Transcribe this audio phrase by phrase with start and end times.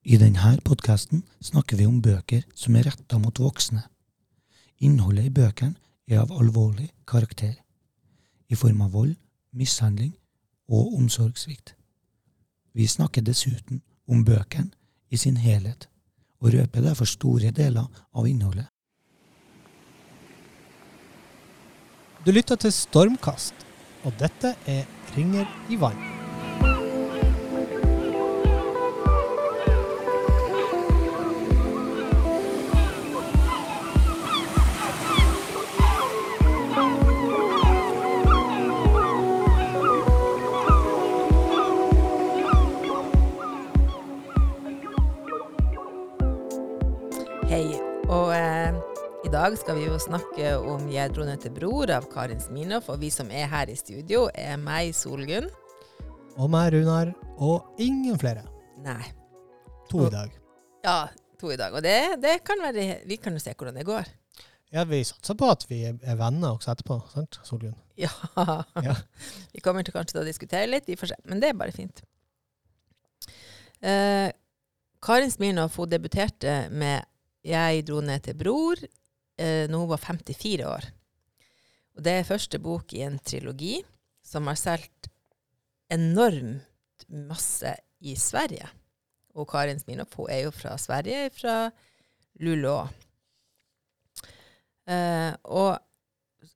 [0.00, 3.82] I denne podkasten snakker vi om bøker som er retta mot voksne.
[4.80, 5.76] Innholdet i bøkene
[6.08, 7.52] er av alvorlig karakter,
[8.48, 9.12] i form av vold,
[9.52, 10.14] mishandling
[10.72, 11.74] og omsorgssvikt.
[12.72, 14.72] Vi snakker dessuten om bøkene
[15.12, 15.88] i sin helhet,
[16.40, 17.84] og røper derfor store deler
[18.16, 18.70] av innholdet.
[22.24, 23.54] Du lytter til Stormkast,
[24.04, 26.19] og dette er Ringer i vann.
[49.40, 52.90] Dag skal vi jo snakke om 'Gjedrone til bror' av Karin Smirnov.
[52.92, 55.46] Og vi som er her i studio, er meg, Solgunn.
[56.36, 58.42] Og meg, Runar, og ingen flere.
[58.84, 59.00] Nei.
[59.88, 60.34] To i dag.
[60.84, 61.08] Ja,
[61.40, 61.72] to i dag.
[61.72, 64.12] Og det, det kan være Vi kan jo se hvordan det går.
[64.72, 67.78] Ja, vi satser på at vi er venner også etterpå, sant, Solgunn?
[67.96, 68.12] Ja.
[68.84, 68.98] Ja.
[69.54, 71.20] Vi kommer til kanskje til å diskutere litt, vi får se.
[71.24, 72.04] Men det er bare fint.
[73.80, 74.30] Eh,
[75.00, 77.04] Karin Smirnov hun debuterte med
[77.44, 78.88] 'Jeg dro ned til bror'
[79.40, 80.88] eh, når hun var 54 år.
[81.96, 83.80] Og det er første bok i en trilogi
[84.24, 85.10] som har solgt
[85.90, 88.68] enormt masse i Sverige.
[89.34, 91.70] Og Karin Smirnov hun er jo fra Sverige, fra
[92.40, 92.86] Luleå.
[94.90, 95.78] Eh, og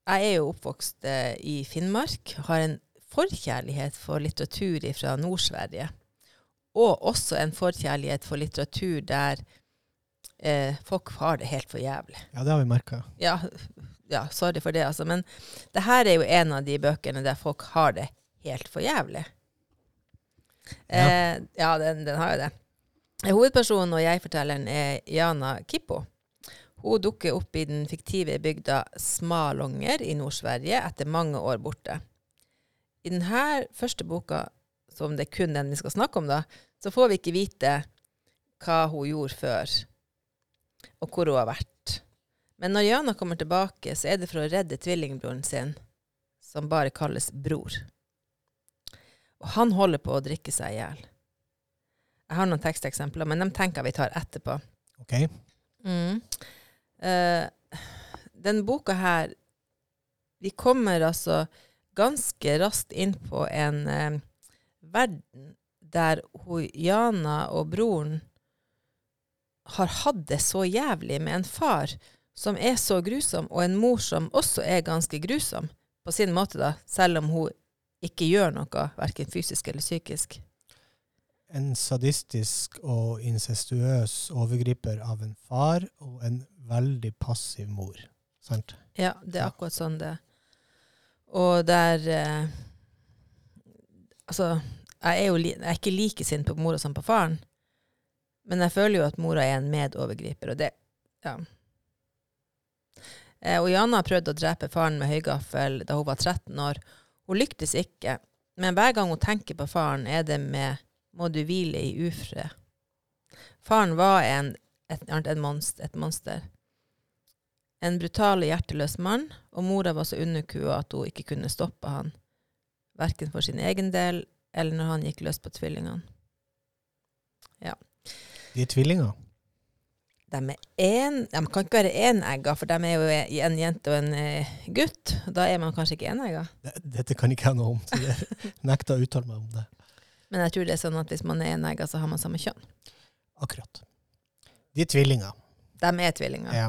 [0.04, 2.78] jeg er jo oppvokst eh, i Finnmark, har en
[3.14, 5.88] forkjærlighet for litteratur fra Nord-Sverige.
[6.74, 9.42] Og også en forkjærlighet for litteratur der
[10.44, 12.18] eh, folk har det helt for jævlig.
[12.32, 13.02] Ja, det har vi merka.
[13.20, 13.38] Ja,
[14.12, 15.04] ja, sorry for det, altså.
[15.08, 15.24] Men
[15.72, 18.08] det her er jo en av de bøkene der folk har det
[18.44, 19.24] helt for jævlig.
[20.88, 22.50] Eh, ja, den, den har jo det.
[23.24, 26.02] Hovedpersonen og jeg-fortelleren er Jana Kippo.
[26.84, 31.96] Hun dukker opp i den fiktive bygda Smalonger i Nord-Sverige etter mange år borte.
[33.04, 34.42] I denne første boka,
[34.92, 36.42] som det er kun den vi skal snakke om, da,
[36.82, 37.72] så får vi ikke vite
[38.64, 39.72] hva hun gjorde før,
[41.02, 41.98] og hvor hun har vært.
[42.62, 45.74] Men når Jana kommer tilbake, så er det for å redde tvillingbroren sin,
[46.42, 47.76] som bare kalles Bror.
[49.42, 51.00] Og han holder på å drikke seg i hjel.
[52.30, 54.56] Jeg har noen teksteksempler, men dem tenker jeg vi tar etterpå.
[55.04, 55.16] OK?
[55.84, 56.22] Mm.
[57.04, 57.44] Uh,
[58.44, 59.34] den boka her
[60.40, 61.42] Vi kommer altså
[61.96, 64.16] ganske raskt inn på en uh,
[64.80, 66.22] verden der
[66.74, 68.18] Jana og broren
[69.64, 71.94] har hatt det så jævlig med en far
[72.36, 75.68] som er så grusom, og en mor som også er ganske grusom,
[76.04, 77.54] på sin måte, da, selv om hun
[78.04, 80.40] ikke gjør noe, verken fysisk eller psykisk.
[81.54, 87.96] En sadistisk og incestuøs overgriper av en far og en veldig passiv mor.
[88.42, 88.74] Sant?
[88.98, 90.22] Ja, det er akkurat sånn det er.
[91.34, 92.62] Og der eh,
[94.24, 94.54] Altså,
[95.04, 97.34] jeg er jo jeg er ikke like sint på mora som på faren,
[98.48, 100.70] men jeg føler jo at mora er en medovergriper, og det
[101.24, 101.38] Ja.
[103.40, 106.80] Eh, og Jana har prøvd å drepe faren med høygaffel da hun var 13 år.
[107.28, 108.18] Hun lyktes ikke,
[108.60, 110.78] men hver gang hun tenker på faren, er det med
[111.14, 112.50] 'må du hvile i ufred'.
[113.60, 114.56] Faren var en,
[114.90, 116.42] et, et, monster, et monster.
[117.80, 121.88] En brutal og hjerteløs mann, og mora var så underkua at hun ikke kunne stoppe
[121.88, 122.12] han,
[122.98, 126.02] verken for sin egen del eller når han gikk løs på tvillingene.
[128.54, 129.12] De er tvillinger.
[130.34, 130.56] De er
[131.06, 134.54] en, de kan ikke være enegga, for de er jo en jente og en eh,
[134.74, 135.14] gutt.
[135.34, 136.42] Da er man kanskje ikke enegga.
[136.82, 138.30] Dette kan ikke jeg noe om, så jeg
[138.70, 139.66] nekter å uttale meg om det.
[140.32, 142.40] Men jeg tror det er sånn at hvis man er enegga, så har man samme
[142.42, 142.66] kjønn.
[143.44, 143.82] Akkurat.
[144.74, 145.34] De er tvillinger.
[145.82, 146.54] De er tvillinger.
[146.56, 146.68] Ja.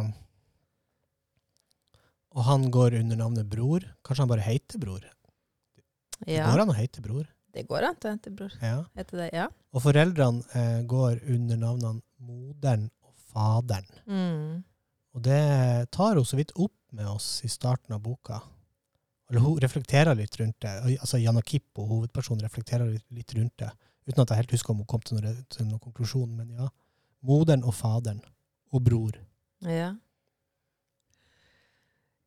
[2.36, 3.86] Og han går under navnet Bror.
[4.06, 5.02] Kanskje han bare heter Bror?
[5.02, 7.26] Det Ja, Går han å hete Bror?
[7.56, 8.54] Det går an til bror.
[8.62, 8.82] Ja.
[8.98, 9.48] Heter det, ja.
[9.76, 13.88] Og foreldrene eh, går under navnene Moderen og Faderen.
[14.08, 14.64] Mm.
[15.16, 15.40] Og det
[15.96, 18.42] tar hun så vidt opp med oss i starten av boka.
[19.30, 20.74] Eller hun reflekterer litt rundt det.
[21.00, 23.72] Altså Jana Kippo, hovedpersonen, reflekterer litt, litt rundt det.
[24.06, 26.70] Uten at jeg helt husker om hun kom til noen, til noen konklusjon, men ja.
[27.26, 28.22] Moderen og faderen.
[28.76, 29.16] Og bror.
[29.66, 29.96] Ja.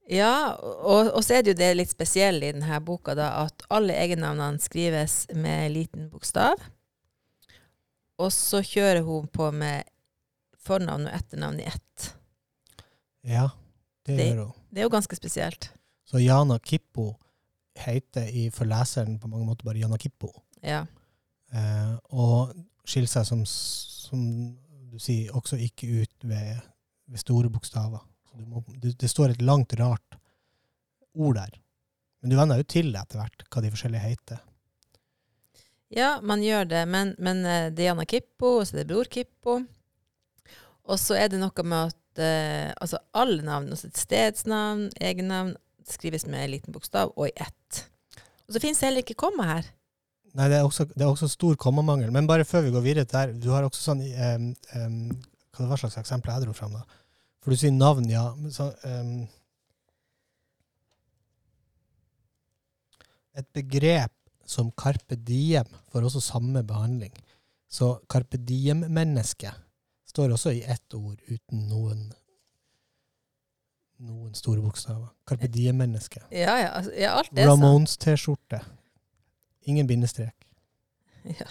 [0.09, 3.67] Ja, og, og så er det jo det litt spesielle i denne boka, da, at
[3.75, 6.57] alle egennavnene skrives med liten bokstav.
[8.19, 9.85] Og så kjører hun på med
[10.65, 12.09] fornavn og etternavn i ett.
[13.29, 13.51] Ja,
[14.07, 14.55] det, Det- gjør hun.
[14.73, 15.71] Det er jo ganske spesielt.
[16.09, 17.11] Så Jana Kippo
[17.77, 20.33] heter i, for leseren på mange måter bare Jana Kippo.
[20.65, 20.87] Ja.
[21.53, 22.55] Eh, og
[22.89, 24.23] skiller seg som, som
[24.91, 26.57] du sier, også ikke ut ved,
[27.09, 28.01] ved store bokstaver.
[28.49, 30.19] Må, du, det står et langt, rart
[31.19, 31.57] ord der.
[32.21, 34.43] Men du venner jo til etter hvert hva de forskjellige heter.
[35.95, 39.09] Ja, man gjør det, men, men eh, det Jana Kippo, og så er det Bror
[39.09, 39.63] Kippo.
[40.89, 45.55] Og så er det noe med at eh, altså alle navn, også et stedsnavn, egennavn,
[45.89, 47.83] skrives med en liten bokstav og i ett.
[48.45, 49.73] Og så det heller ikke komma her.
[50.37, 52.13] Nei, det er også, det er også stor kommamangel.
[52.13, 54.99] Men bare før vi går videre der, du har også sånn um, um,
[55.57, 56.98] Hva slags eksempel jeg dro fram, da?
[57.43, 58.25] For du sier navn, ja.
[58.53, 59.27] Så, um,
[63.39, 64.13] et begrep
[64.49, 67.13] som carpe diem får også samme behandling.
[67.69, 69.53] Så carpe diem-menneske
[70.09, 72.09] står også i ett ord uten noen
[73.99, 75.09] noen store bokstaver.
[75.27, 76.23] Carpe diem-menneske.
[76.31, 77.49] Ja, ja, altså, ja alt er.
[77.51, 78.63] Ramones-T-skjorte.
[79.71, 80.35] Ingen bindestrek.
[81.29, 81.45] Ja.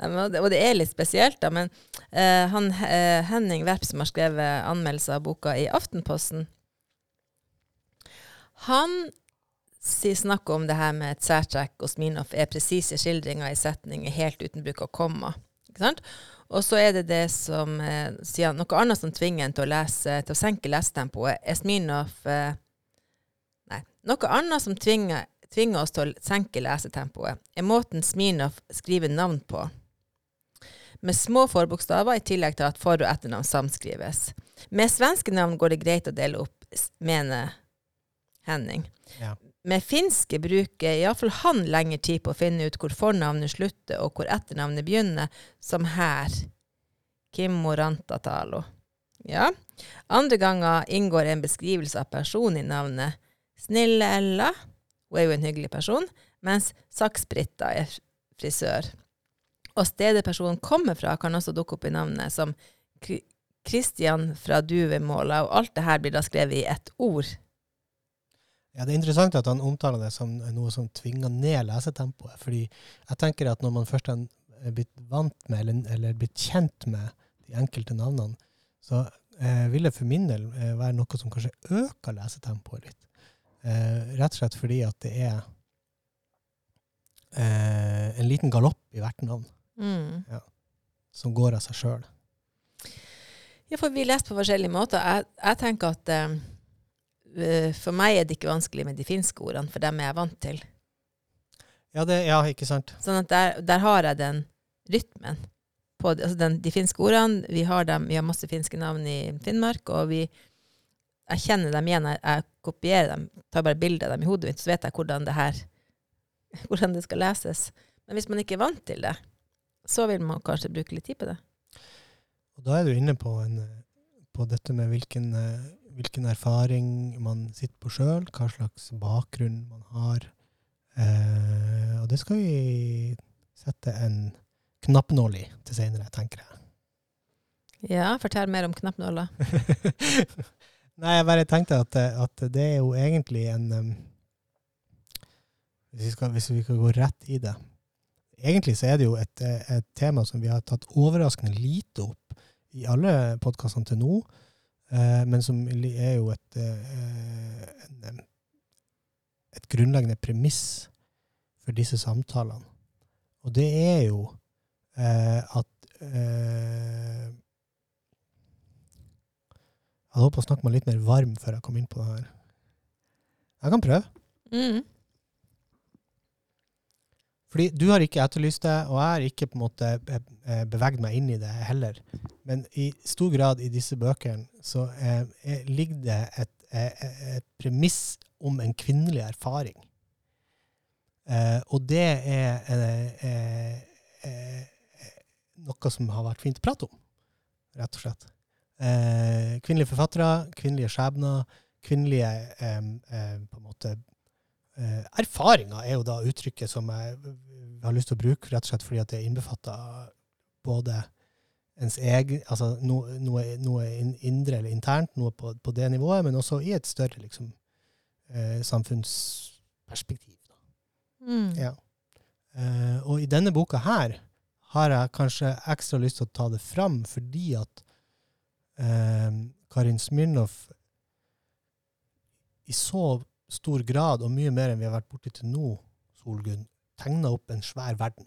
[0.00, 1.50] Og det er litt spesielt, da.
[1.54, 1.70] Men
[2.12, 6.46] uh, han, uh, Henning Werp, som har skrevet anmeldelse av boka i Aftenposten,
[8.66, 9.10] han
[9.86, 14.14] sier snakk om det her med et særtrekk hos Minoff er presise skildringer i setninger
[14.16, 15.34] helt uten bruk av komma.
[16.48, 19.72] Og så er det det som eh, sier Noe annet som tvinger en til å
[19.74, 22.56] lese, til å senke lesetempoet, er Smirnov eh,
[23.70, 23.80] Nei.
[24.06, 29.40] Noe annet som tvinger, tvinger oss til å senke lesetempoet, er måten Smirnov skriver navn
[29.40, 29.68] på.
[31.00, 34.32] Med små forbokstaver, i tillegg til at for- og etternavn samskrives.
[34.70, 36.64] Med svenske navn går det greit å dele opp,
[36.98, 37.52] mener
[38.46, 38.86] Henning.
[39.20, 39.36] Ja.
[39.66, 44.14] Med finske bruker iallfall han lengre tid på å finne ut hvor fornavnet slutter og
[44.14, 45.28] hvor etternavnet begynner,
[45.60, 46.30] som her.
[47.34, 48.62] Kimmo Rantatalo.
[49.26, 49.50] Ja.
[50.06, 53.18] Andre ganger inngår en beskrivelse av personen i navnet.
[53.58, 54.52] Snille Ella,
[55.10, 56.06] hun er jo en hyggelig person,
[56.44, 57.90] mens Saks-Britta er
[58.38, 58.90] frisør.
[59.76, 62.54] Og stedet personen kommer fra, kan også dukke opp i navnet, som
[63.66, 67.28] Kristian fra Duvemåla, og alt det her blir da skrevet i ett ord.
[68.76, 72.38] Ja, Det er interessant at han omtaler det som noe som tvinger ned lesetempoet.
[72.38, 72.68] fordi
[73.08, 77.08] jeg tenker at når man først er blitt vant med, eller, eller blitt kjent med
[77.46, 78.36] de enkelte navnene,
[78.82, 79.06] så
[79.40, 83.05] eh, vil det for min del eh, være noe som kanskje øker lesetempoet litt.
[83.66, 85.40] Eh, rett og slett fordi at det er
[87.36, 89.46] eh, en liten galopp i hvert navn
[89.76, 90.22] Mm.
[91.12, 92.04] som går av seg sjøl.
[93.68, 95.02] Ja, for vi leser på forskjellige måter.
[95.04, 96.36] Jeg, jeg tenker at eh,
[97.36, 100.16] eh, for meg er det ikke vanskelig med de finske ordene, for dem er jeg
[100.16, 100.62] vant til.
[101.96, 102.94] Ja, det, ja, ikke sant?
[103.04, 104.40] Sånn at der, der har jeg den
[104.92, 105.42] rytmen.
[106.00, 109.18] På, altså den, de finske ordene, vi har, dem, vi har masse finske navn i
[109.44, 110.22] Finnmark, og vi,
[111.32, 112.10] jeg kjenner dem igjen.
[112.12, 114.96] Jeg, jeg kopierer dem, tar bare bilde av dem i hodet mitt, så vet jeg
[114.96, 115.62] hvordan det her
[116.68, 117.70] hvordan det skal leses.
[118.06, 119.16] Men hvis man ikke er vant til det,
[119.86, 121.36] så vil man kanskje bruke litt tid på det.
[122.56, 123.60] Og da er du inne på, en,
[124.34, 125.28] på dette med hvilken,
[125.94, 126.88] hvilken erfaring
[127.22, 130.26] man sitter på sjøl, hva slags bakgrunn man har.
[130.96, 133.16] Eh, og det skal vi
[133.56, 134.30] sette en
[134.86, 136.62] knappnål i til seinere, tenker jeg.
[137.92, 139.28] Ja, fortell mer om knappnåla.
[140.96, 143.88] Nei, jeg bare tenkte at, at det er jo egentlig en um,
[145.92, 147.52] hvis, vi skal, hvis vi skal gå rett i det
[148.36, 152.40] Egentlig så er det jo et, et tema som vi har tatt overraskende lite opp
[152.76, 154.18] i alle podkastene til nå,
[154.92, 158.20] uh, men som er jo et, uh, en,
[159.56, 160.90] et grunnleggende premiss
[161.64, 162.62] for disse samtalene.
[163.46, 164.20] Og det er jo
[164.98, 167.15] eh, at eh,
[170.16, 172.06] Jeg hadde håpet å snakke meg litt mer varm før jeg kom inn på det
[172.08, 172.28] her.
[173.66, 174.22] Jeg kan prøve.
[174.54, 174.78] Mm.
[177.52, 181.02] Fordi du har ikke etterlyst det, og jeg har ikke på en måte eh, beveget
[181.04, 182.00] meg inn i det heller.
[182.48, 187.04] Men i stor grad i disse bøkene så eh, er- ligger det et, et,
[187.36, 189.76] et premiss om en kvinnelig erfaring.
[191.28, 193.76] Eh, og det er eh, eh,
[194.24, 195.12] eh,
[195.68, 196.96] noe som har vært fint å prate om,
[197.76, 198.26] rett og slett.
[198.76, 201.44] Eh, kvinnelige forfattere, kvinnelige skjebner,
[201.84, 202.28] kvinnelige
[202.60, 202.78] eh,
[203.16, 203.94] eh, på en måte
[204.76, 207.16] eh, Erfaringer er jo da uttrykket som jeg
[207.84, 210.10] har lyst til å bruke, rett og slett fordi at det innbefatter
[210.66, 210.98] både
[211.80, 213.86] ens egen, altså no, noe, noe
[214.24, 217.50] indre eller internt, noe på, på det nivået, men også i et større liksom,
[218.32, 220.36] eh, samfunnsperspektiv.
[221.26, 221.50] Mm.
[221.58, 221.72] Ja.
[222.56, 224.16] Eh, og i denne boka her
[224.76, 227.85] har jeg kanskje ekstra lyst til å ta det fram, fordi at
[228.76, 230.52] Karin Smirnov
[232.66, 235.76] i så stor grad, og mye mer enn vi har vært borti til nå,
[236.20, 236.66] Solgunn,
[236.98, 238.26] tegner opp en svær verden.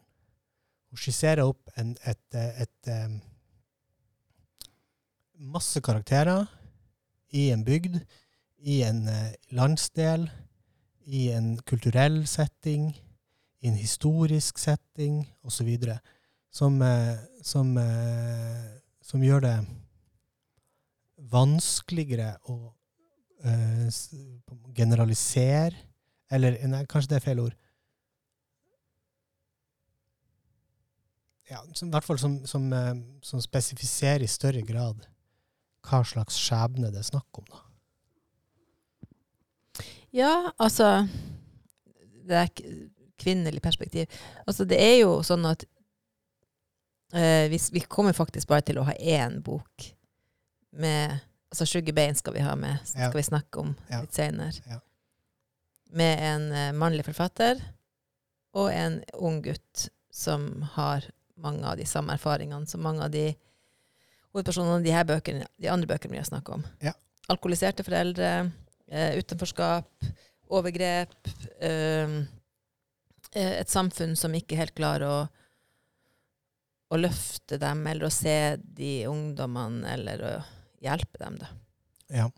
[0.89, 3.19] Hun skisserer opp en, et, et, et, eh,
[5.39, 6.47] masse karakterer
[7.35, 7.99] i en bygd,
[8.59, 10.29] i en eh, landsdel,
[11.05, 12.91] i en kulturell setting,
[13.61, 15.69] i en historisk setting osv.
[16.51, 19.57] Som, eh, som, eh, som gjør det
[21.31, 22.57] vanskeligere å
[23.45, 23.87] uh,
[24.75, 25.75] generalisere.
[26.31, 27.55] Eller nei, kanskje det er feil ord.
[31.49, 32.93] Ja, som, I hvert fall som, som, uh,
[33.25, 35.07] som spesifiserer i større grad
[35.89, 37.49] hva slags skjebne det er snakk om.
[37.49, 37.65] da.
[40.13, 41.07] Ja, altså
[42.29, 42.49] Det er
[43.19, 44.05] kvinnelig perspektiv.
[44.47, 45.65] Altså, det er jo sånn at
[47.15, 49.89] uh, vi, vi kommer faktisk bare til å ha én bok
[50.71, 53.09] med Altså Sugar bein skal vi ha med, skal Ja.
[53.09, 54.01] vi snakke om Ja.
[54.01, 54.51] litt senere.
[54.69, 54.79] Ja.
[55.89, 57.57] Med en uh, mannlig forfatter
[58.53, 61.07] og en ung gutt som har
[61.37, 63.35] mange av de samme erfaringene som mange av de
[64.33, 66.63] hovedpersonene i de her bøkene, de andre bøkene vi har snakket om.
[66.85, 66.93] Ja.
[67.29, 68.51] Alkoholiserte foreldre,
[68.93, 69.89] uh, utenforskap,
[70.51, 71.15] overgrep.
[71.61, 72.25] eh,
[73.33, 75.17] et samfunn som ikke helt klarer å,
[76.93, 80.31] å løfte dem, eller å se de ungdommene, eller å
[80.83, 81.37] hjelpe dem.
[81.41, 81.49] Da.
[82.13, 82.29] Ja.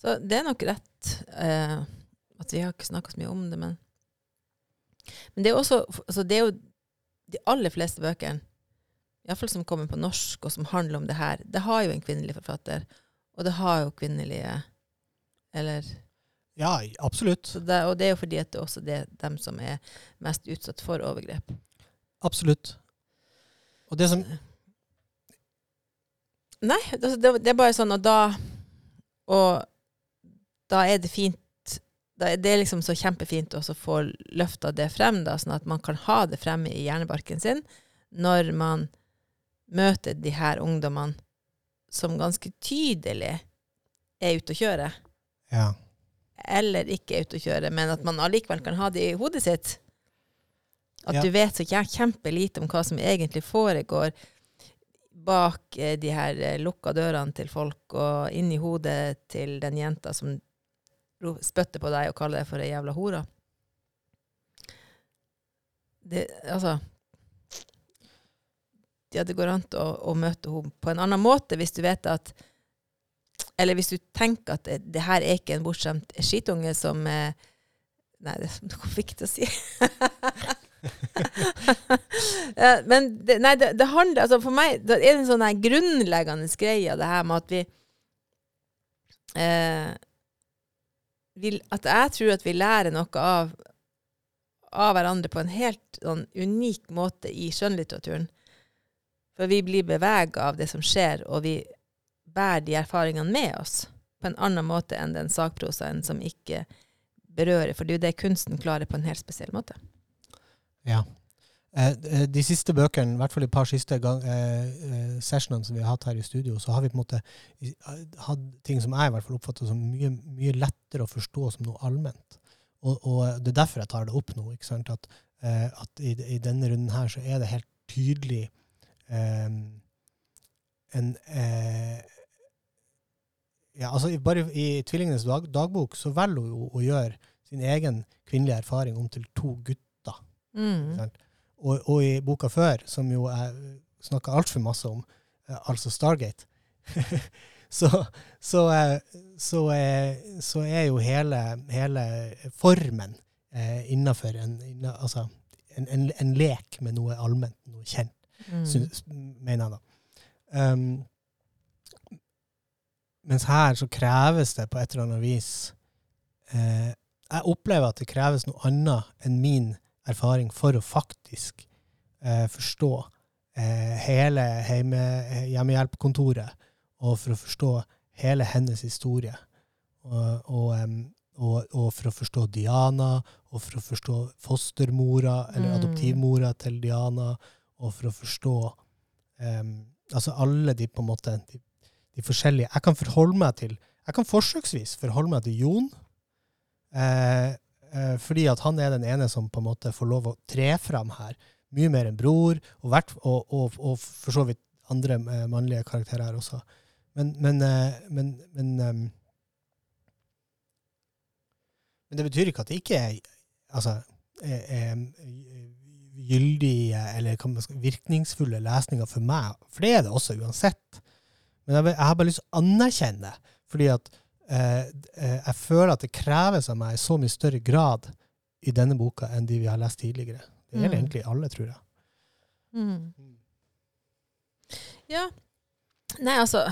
[0.00, 1.78] Så det er nok rett eh,
[2.42, 3.78] at vi har ikke snakka så mye om det, men
[5.34, 6.52] Men det er også altså det er jo
[7.34, 8.40] de aller fleste bøkene,
[9.28, 12.00] iallfall som kommer på norsk, og som handler om det her, det har jo en
[12.04, 12.84] kvinnelig forfatter.
[13.36, 14.62] Og det har jo kvinnelige
[15.54, 15.84] Eller
[16.56, 17.46] ja, absolutt.
[17.46, 19.78] så det, Og det er jo fordi at det er også det dem som er
[20.18, 21.52] mest utsatt for overgrep.
[22.22, 22.76] Absolutt.
[23.90, 24.24] Og det som
[26.64, 28.18] Nei, altså det, det er bare sånn, og da
[29.28, 29.64] Og
[30.72, 31.38] da er det fint
[32.20, 33.96] da er Det liksom så kjempefint å få
[34.38, 37.64] løfta det frem, da, sånn at man kan ha det fremme i hjernebarken sin
[38.14, 38.84] når man
[39.74, 41.16] møter de her ungdommene
[41.90, 43.32] som ganske tydelig
[44.22, 44.86] er ute å kjøre,
[45.50, 45.72] Ja.
[46.46, 49.42] eller ikke er ute å kjøre, men at man allikevel kan ha det i hodet
[49.42, 49.78] sitt.
[51.06, 51.22] At Ja.
[51.26, 54.12] du vet så kje- kjempelite om hva som egentlig foregår
[55.24, 59.78] bak eh, de her eh, lukka dørene til folk, og inn i hodet til den
[59.80, 60.36] jenta som
[61.40, 63.22] spytter på deg og kaller deg for ei jævla hora.
[66.04, 66.78] Det, altså
[69.14, 72.04] Ja, det går an å, å møte henne på en annen måte hvis du vet
[72.10, 72.34] at
[73.56, 77.32] Eller hvis du tenker at det, det her er ikke en bortskjemt skitunge som eh,
[78.24, 79.48] Nei, det kommer ikke til å si.
[82.90, 86.96] Men det, nei, det, det handler altså For meg det er en sånn grunnleggende greie,
[86.98, 87.62] det her med at vi
[89.40, 89.90] eh,
[91.40, 93.54] vil, At jeg tror at vi lærer noe av,
[94.72, 98.28] av hverandre på en helt sånn unik måte i skjønnlitteraturen.
[99.34, 101.56] For vi blir bevega av det som skjer, og vi
[102.34, 103.88] bærer de erfaringene med oss
[104.20, 106.64] på en annen måte enn den sakprosaen som ikke
[107.34, 107.74] berører.
[107.74, 109.74] For det er jo det kunsten klarer på en helt spesiell måte.
[110.86, 111.02] Ja.
[111.76, 115.66] Eh, eh, De siste bøkene, i hvert fall de par siste gang, eh, eh, sessionene
[115.66, 117.20] som vi har hatt her i studio, så har vi på en måte
[118.28, 121.66] hatt ting som jeg i hvert fall oppfatter som mye, mye lettere å forstå som
[121.66, 122.38] noe allment.
[122.84, 124.52] Og, og det er derfor jeg tar det opp nå.
[124.52, 124.90] ikke sant?
[124.92, 125.08] At,
[125.42, 128.44] eh, at i, i denne runden her så er det helt tydelig
[129.08, 129.50] eh,
[130.94, 131.08] en
[133.74, 138.60] ja, altså Bare i Tvillingenes dag, dagbok så velger hun å gjøre sin egen kvinnelige
[138.62, 139.80] erfaring om til to gutter.
[140.54, 140.98] Mm.
[141.64, 143.54] Og, og i boka før, som jo jeg
[144.04, 145.00] snakka altfor masse om,
[145.48, 146.46] eh, altså Stargate,
[147.78, 147.88] så,
[148.40, 148.98] så, eh,
[149.40, 151.40] så, eh, så er jo hele,
[151.72, 152.04] hele
[152.54, 153.16] formen
[153.54, 154.58] eh, innafor en,
[154.94, 155.26] altså,
[155.76, 158.12] en, en, en lek med noe allment, noe kjent,
[158.50, 158.64] Mm.
[158.68, 159.78] synes, mener jeg da.
[160.72, 161.04] Um,
[163.24, 165.48] mens her så kreves det på et eller annet vis
[166.52, 169.70] eh, Jeg opplever at det kreves noe annet enn min
[170.08, 171.64] erfaring for å faktisk
[172.24, 172.92] eh, forstå
[173.56, 175.02] eh, hele hjemme,
[175.50, 176.54] hjemmehjelpkontoret,
[177.04, 177.72] og for å forstå
[178.22, 179.34] hele hennes historie.
[180.04, 180.74] Og, og,
[181.40, 183.10] og, og for å forstå Diana,
[183.50, 185.76] og for å forstå fostermora, eller Mm.
[185.78, 187.36] adoptivmora til Diana,
[187.78, 188.56] og for å forstå
[189.40, 191.58] um, altså alle de på en måte de,
[192.14, 193.72] de forskjellige Jeg kan forholde meg til
[194.06, 195.90] Jeg kan forsøksvis forholde meg til Jon,
[196.94, 197.56] eh,
[197.94, 200.74] eh, fordi at han er den ene som på en måte får lov å tre
[200.82, 201.36] fram her.
[201.74, 204.60] Mye mer enn bror, og, hvert, og, og, og for så vidt
[204.92, 206.60] andre eh, mannlige karakterer her også.
[207.18, 209.04] Men, men, eh, men, men, em,
[212.10, 213.14] men det betyr ikke at det ikke er
[213.74, 213.96] altså,
[214.42, 214.98] er,
[216.24, 219.54] gyldige eller man skal, virkningsfulle lesninger for meg.
[219.70, 221.00] For det er det også uansett.
[221.64, 223.32] Men jeg, jeg har bare lyst til å anerkjenne
[223.74, 227.58] fordi at eh, eh, jeg føler at det kreves av meg i så mye større
[227.64, 228.10] grad
[228.64, 230.40] i denne boka enn de vi har lest tidligere.
[230.70, 230.98] Det gjelder Mm.
[230.98, 231.76] egentlig alle, tror jeg.
[232.74, 233.36] Mm.
[235.08, 235.28] Ja.
[236.20, 236.66] Nei, altså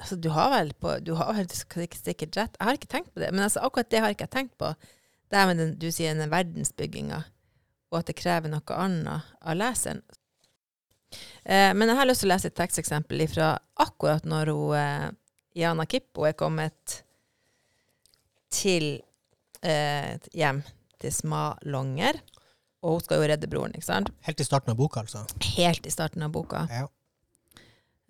[0.00, 2.56] Altså, du har vel på Du har vel sikkert rett.
[2.58, 3.30] Jeg har ikke tenkt på det.
[3.32, 4.74] Men altså, akkurat det har ikke jeg tenkt på.
[5.30, 7.22] Det er med den, du sier den verdensbygginga,
[7.90, 10.02] og at det krever noe annet av leseren.
[11.46, 15.10] Eh, men jeg har lyst til å lese et teksteksempel fra akkurat når hun, eh,
[15.54, 17.00] Jana Kippo er kommet
[18.54, 18.96] til
[19.62, 20.62] eh, hjem
[21.00, 22.18] til Smalonger.
[22.84, 24.10] Og hun skal jo redde broren, ikke sant?
[24.26, 25.24] Helt i starten av boka, altså.
[25.56, 26.66] helt i starten av boka.
[26.68, 26.88] Ja.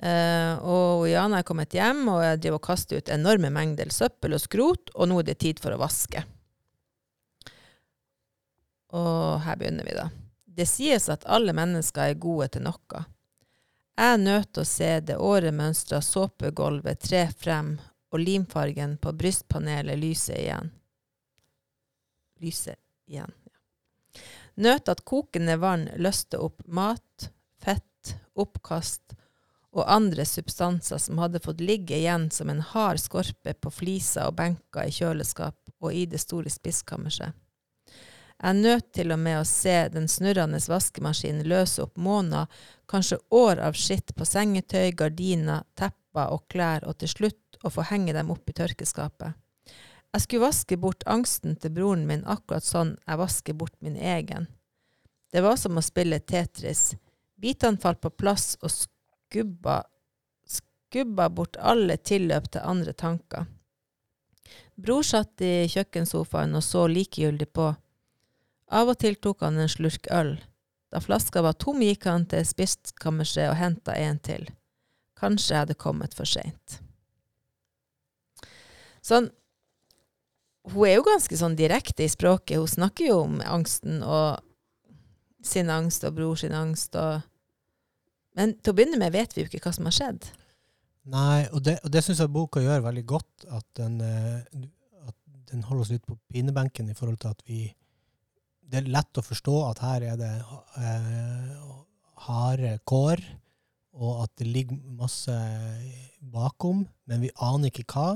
[0.05, 4.35] Eh, og Jana er kommet hjem og jeg driver og kaster ut enorme mengder søppel
[4.35, 6.25] og skrot, og nå er det tid for å vaske.
[8.95, 10.09] Og her begynner vi, da.
[10.55, 13.05] Det sies at alle mennesker er gode til noe.
[13.95, 17.77] Jeg nøt å se det åremønstra såpegulvet tre frem,
[18.11, 20.71] og limfargen på brystpanelet lyse igjen.
[22.43, 22.75] Lyse
[23.11, 23.31] igjen.
[24.55, 27.31] Nøt at kokende vann løste opp mat,
[27.63, 29.15] fett, oppkast
[29.75, 34.39] og andre substanser som hadde fått ligge igjen som en hard skorpe på fliser og
[34.39, 37.35] benker i kjøleskap og i det store spiskammerset.
[38.45, 42.51] Jeg nøt til og med å se den snurrende vaskemaskinen løse opp måneder,
[42.91, 47.87] kanskje år av skitt på sengetøy, gardiner, tepper og klær, og til slutt å få
[47.89, 49.33] henge dem opp i tørkeskapet.
[50.15, 54.47] Jeg skulle vaske bort angsten til broren min akkurat sånn jeg vasker bort min egen.
[55.33, 56.93] Det var som å spille Tetris.
[57.41, 59.81] Bitene falt på plass og skubba,
[60.47, 63.49] skubba bort alle tilløp til andre tanker.
[64.77, 67.73] Bror satt i kjøkkensofaen og så likegyldig på.
[68.73, 70.37] Av og til tok han en slurk øl.
[70.95, 74.47] Da flaska var tom, gikk han til spiskammerset og henta en til.
[75.19, 76.79] Kanskje jeg hadde kommet for seint.
[79.05, 79.29] Sånn,
[80.73, 82.57] hun er jo ganske sånn direkte i språket.
[82.63, 84.41] Hun snakker jo om angsten og
[85.45, 86.97] sin angst og bror sin angst.
[86.97, 87.21] Og
[88.35, 90.31] Men til å begynne med vet vi jo ikke hva som har skjedd.
[91.13, 93.47] Nei, og det, og det syns jeg boka gjør veldig godt.
[93.53, 94.41] At den, eh,
[95.05, 95.17] at
[95.51, 97.67] den holder oss litt på pinebenken i forhold til at vi
[98.71, 100.33] Det er lett å forstå at her er det
[100.81, 101.55] eh,
[102.27, 103.21] harde kår,
[103.95, 105.35] og at det ligger masse
[106.35, 108.09] bakom, men vi aner ikke hva,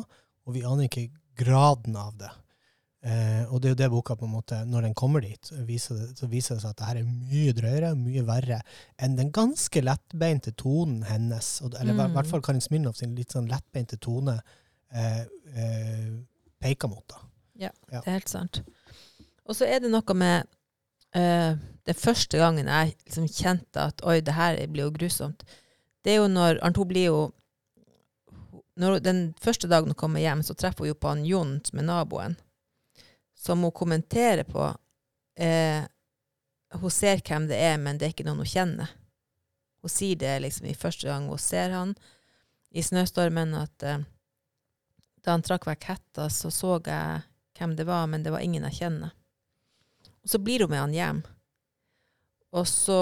[0.49, 2.31] og vi aner ikke graden av det.
[3.07, 6.01] Eh, og det er jo det boka, på en måte, når den kommer dit, viser
[6.01, 8.59] det, så viser det seg at det her er mye drøyere, mye verre
[8.99, 11.53] enn den ganske lettbeinte tonen hennes.
[11.63, 12.17] Og, eller i Mm.
[12.17, 14.41] hvert fall Karin Smirnov sin litt sånn lettbeinte tone
[14.91, 15.23] eh,
[15.55, 16.11] eh,
[16.59, 17.05] peker mot.
[17.07, 17.23] da.
[17.55, 18.01] Ja, Ja.
[18.01, 18.63] det er helt sant.
[19.49, 20.49] Og så er det noe med
[21.17, 21.57] uh,
[21.89, 25.45] Den første gangen jeg liksom kjente at oi, det her blir jo grusomt,
[26.05, 27.21] det er jo når Arnt, blir jo
[28.79, 31.81] når, Den første dagen hun kommer hjem, så treffer hun jo på han Jon, som
[31.81, 32.37] er naboen,
[33.35, 34.69] som hun kommenterer på.
[35.35, 35.83] Eh,
[36.79, 38.93] hun ser hvem det er, men det er ikke noen hun kjenner.
[39.83, 41.97] Hun sier det liksom i første gang hun ser han
[42.71, 44.07] i snøstormen, at eh,
[45.27, 47.27] da han trakk vekk hetta, så så jeg
[47.59, 49.18] hvem det var, men det var ingen jeg kjenner.
[50.29, 51.23] Så blir hun med han hjem.
[52.53, 53.01] Og så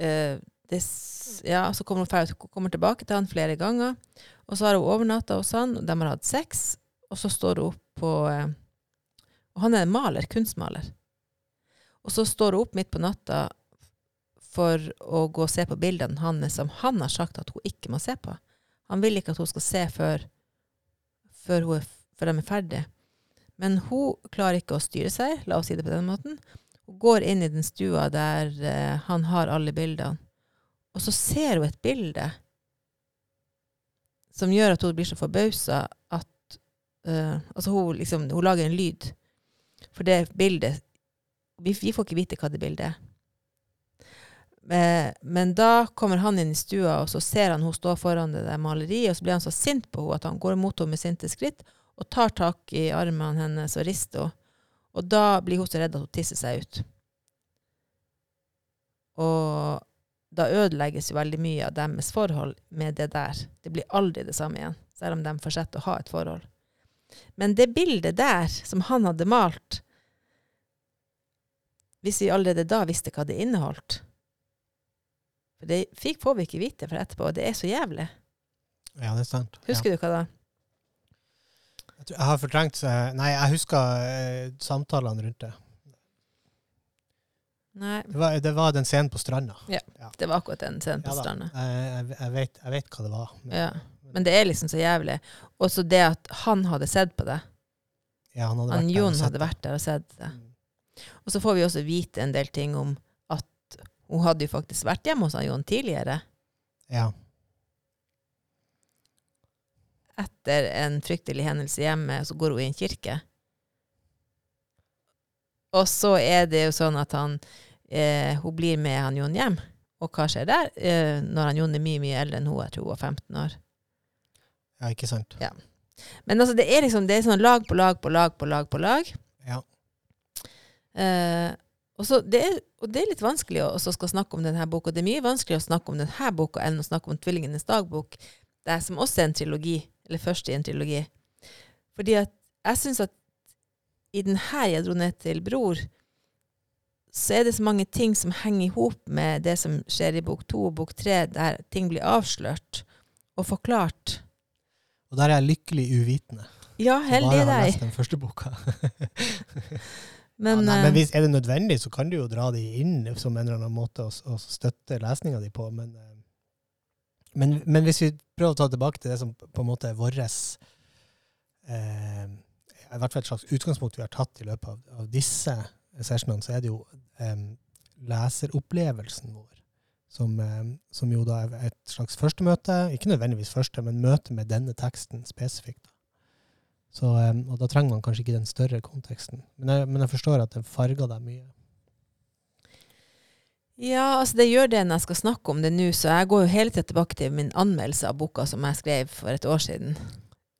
[0.00, 0.80] eh, det,
[1.44, 3.96] Ja, så kommer hun, ferdig, kommer tilbake til han flere ganger.
[4.48, 6.76] Og så har hun overnatta hos han, og de har hatt sex.
[7.12, 8.48] Og så står hun opp på eh,
[9.52, 10.92] Og han er maler, kunstmaler.
[12.02, 13.46] Og så står hun opp midt på natta
[14.52, 17.92] for å gå og se på bildene hans som han har sagt at hun ikke
[17.92, 18.34] må se på.
[18.92, 20.26] Han vil ikke at hun skal se før,
[21.44, 21.86] før, hun
[22.18, 22.82] før de er ferdige.
[23.60, 26.38] Men hun klarer ikke å styre seg, la oss si det på den måten.
[26.86, 30.18] Hun går inn i den stua der eh, han har alle bildene,
[30.92, 32.26] og så ser hun et bilde
[34.32, 36.58] som gjør at hun blir så forbausa at
[37.06, 39.12] eh, Altså, hun liksom Hun lager en lyd.
[39.92, 40.80] For det bildet
[41.60, 42.94] Vi, vi får ikke vite hva det bildet er.
[44.72, 48.32] Eh, Men da kommer han inn i stua, og så ser han hun står foran
[48.32, 50.78] det der maleriet, og så blir han så sint på henne at han går mot
[50.80, 51.62] henne med sinte skritt
[52.02, 54.38] og tar tak i armene hennes og rister henne.
[54.92, 56.78] Og da blir hun så redd at hun tisser seg ut.
[59.24, 59.80] Og
[60.36, 63.40] da ødelegges jo veldig mye av deres forhold med det der.
[63.64, 66.44] Det blir aldri det samme igjen, selv om de fortsetter å ha et forhold.
[67.40, 69.80] Men det bildet der, som han hadde malt,
[72.04, 74.00] hvis vi allerede da visste hva det inneholdt
[75.60, 78.08] For det fikk, får vi ikke vite for etterpå, og det er så jævlig.
[78.98, 79.60] Ja, det er sant.
[79.68, 80.22] Husker du hva da?
[82.02, 85.52] Jeg, tror, jeg har fortrengt seg Nei, jeg husker eh, samtalene rundt det.
[87.78, 89.54] Nei, Det var, det var den scenen på stranda.
[89.72, 89.80] Ja,
[90.18, 91.22] det var akkurat den scenen på Ja da.
[91.22, 91.46] stranda.
[91.54, 93.30] Jeg, jeg, jeg, vet, jeg vet hva det var.
[93.44, 93.70] Men, Ja.
[94.12, 95.14] Men det er liksom så jævlig.
[95.56, 97.38] Og så det at han hadde sett på det.
[98.36, 99.46] ja, han hadde Han vært der og Jon sett hadde det.
[99.46, 100.28] vært der og sett det.
[100.34, 101.06] Mm.
[101.24, 102.90] Og så får vi også vite en del ting om
[103.32, 103.78] at
[104.12, 106.18] hun hadde jo faktisk vært hjemme hos han Jon tidligere.
[106.92, 107.06] Ja.
[110.20, 113.18] Etter en fryktelig hendelse hjemme, så går hun i en kirke.
[115.72, 117.38] Og så er det jo sånn at han,
[117.88, 119.56] eh, hun blir med han Jon hjem.
[120.04, 120.70] Og hva skjer der?
[120.76, 123.42] Eh, når han Jon er mye, mye eldre enn hun, jeg tror hun var 15
[123.44, 123.58] år.
[124.82, 125.36] ja, ikke sant?
[126.26, 128.68] Men altså, det er liksom det er sånn lag på lag på lag på lag
[128.68, 129.08] på lag.
[129.46, 129.60] Ja.
[130.98, 131.54] Eh,
[131.96, 134.90] og, så det er, og det er litt vanskelig å skal snakke om denne boka.
[134.90, 138.18] Det er mye vanskeligere å snakke om denne boka enn å snakke om Tvillingenes dagbok,
[138.62, 139.76] det er som også er en trilogi,
[140.12, 141.00] eller først i en trilogi.
[141.96, 142.30] Fordi at
[142.62, 143.12] jeg syns at
[144.12, 145.80] i den her jeg dro ned til Bror,
[147.12, 150.24] så er det så mange ting som henger i hop med det som skjer i
[150.24, 152.84] bok to og bok tre, der ting blir avslørt
[153.36, 154.20] og forklart.
[155.12, 156.48] Og der er jeg lykkelig uvitende.
[156.80, 157.46] Ja, heldig deg.
[157.46, 158.52] bare har lest den første boka.
[160.42, 162.62] Men, ja, nei, eh, men hvis er det nødvendig, så kan du jo dra de
[162.80, 165.68] inn som en eller annen måte og, og støtte lesninga di på.
[165.70, 166.11] Men, eh,
[167.34, 169.98] men, men hvis vi prøver å ta tilbake til det som på en måte er
[169.98, 170.26] vårt eh,
[171.68, 175.56] I hvert fall et slags utgangspunkt vi har tatt i løpet av, av disse
[176.00, 176.82] sessionene, så er det jo
[177.20, 177.46] eh,
[178.08, 179.48] leseropplevelsen vår.
[180.12, 184.50] Som, eh, som jo da er et slags førstemøte, ikke nødvendigvis første, men møte med
[184.52, 185.88] denne teksten spesifikt.
[186.92, 189.40] Så, eh, og da trenger man kanskje ikke den større konteksten.
[189.56, 191.46] Men jeg, men jeg forstår at den farger deg mye.
[193.80, 196.42] Ja, altså det gjør det når jeg skal snakke om det nå, så jeg går
[196.44, 199.62] jo hele tiden tilbake til min anmeldelse av boka som jeg skrev for et år
[199.64, 199.96] siden.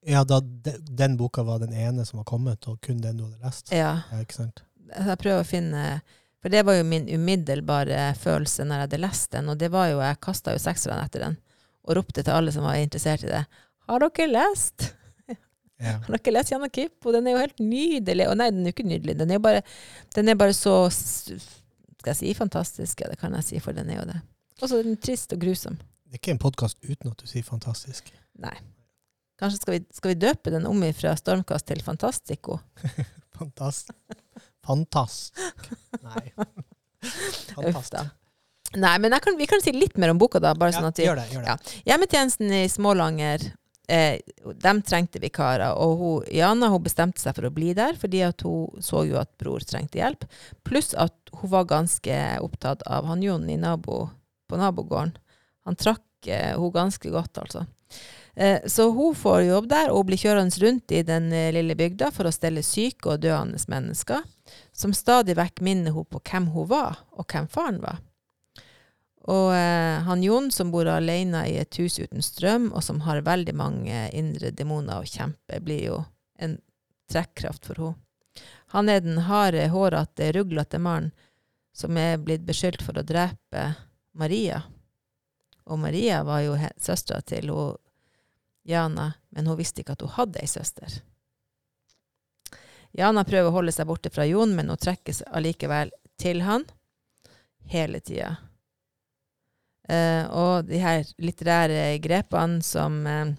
[0.08, 3.26] Ja, da de, den boka var den ene som var kommet, og kun den du
[3.28, 3.70] hadde lest.
[3.70, 4.64] Ja, Ja, ikke sant?
[4.92, 5.82] jeg prøver å finne
[6.42, 9.86] For det var jo min umiddelbare følelse når jeg hadde lest den, og det var
[9.92, 11.38] jo Jeg kasta jo sekserne etter den
[11.82, 13.40] og ropte til alle som var interessert i det.
[13.90, 14.84] Har dere lest?
[15.82, 15.96] Ja.
[16.04, 16.94] Har dere lest Janne Kipp?
[17.06, 18.28] Og den er jo helt nydelig.
[18.30, 19.16] Og nei, den er jo ikke nydelig.
[19.18, 19.62] Den er jo bare,
[20.14, 20.76] den er bare så
[22.02, 23.00] Skal jeg si fantastisk?
[23.04, 24.18] Ja, det kan jeg si, for den er jo det.
[24.58, 25.76] Og så er den trist og grusom.
[25.78, 28.10] Det er ikke en podkast uten at du sier fantastisk.
[28.42, 28.56] Nei.
[29.38, 32.58] Kanskje skal vi, skal vi døpe den om fra Stormkast til Fantastico?
[33.38, 33.94] Fantast.
[34.66, 35.38] Fantast.
[36.02, 36.24] Nei.
[37.54, 37.96] Fantast.
[38.74, 40.56] Nei, men kan, vi kan si litt mer om boka, da.
[40.58, 41.30] bare sånn at vi, gjør det.
[41.36, 41.54] gjør det.
[41.54, 41.80] Ja.
[41.92, 43.46] Hjemmetjenesten i Smålanger
[43.86, 44.18] eh,
[44.66, 45.78] de trengte vikarer.
[45.78, 49.30] Og hun, Jana hun bestemte seg for å bli der, fordi hun så jo at
[49.38, 50.26] bror trengte hjelp.
[50.66, 54.08] Pluss at hun var ganske opptatt av han Jon nabo,
[54.48, 55.16] på nabogården.
[55.64, 57.66] Han trakk eh, hun ganske godt, altså.
[58.34, 62.08] Eh, så hun får jobb der og blir kjørende rundt i den eh, lille bygda
[62.14, 64.22] for å stelle syke og døende mennesker,
[64.72, 68.00] som stadig vekk minner hun på hvem hun var, og hvem faren var.
[69.30, 73.22] Og eh, han Jon som bor alene i et hus uten strøm, og som har
[73.26, 76.00] veldig mange indre demoner å kjempe, blir jo
[76.40, 76.56] en
[77.12, 77.98] trekkraft for henne.
[78.72, 81.12] Han er den harde, hårete, ruglete mannen
[81.72, 83.64] som er blitt beskyldt for å drepe
[84.16, 84.62] Maria.
[85.64, 87.78] Og Maria var jo søstera til hun,
[88.64, 91.00] Jana, men hun visste ikke at hun hadde ei søster.
[92.94, 96.66] Jana prøver å holde seg borte fra Jon, men hun trekkes allikevel til han
[97.72, 98.36] hele tida.
[99.88, 103.34] Eh, og de her litterære grepene som eh,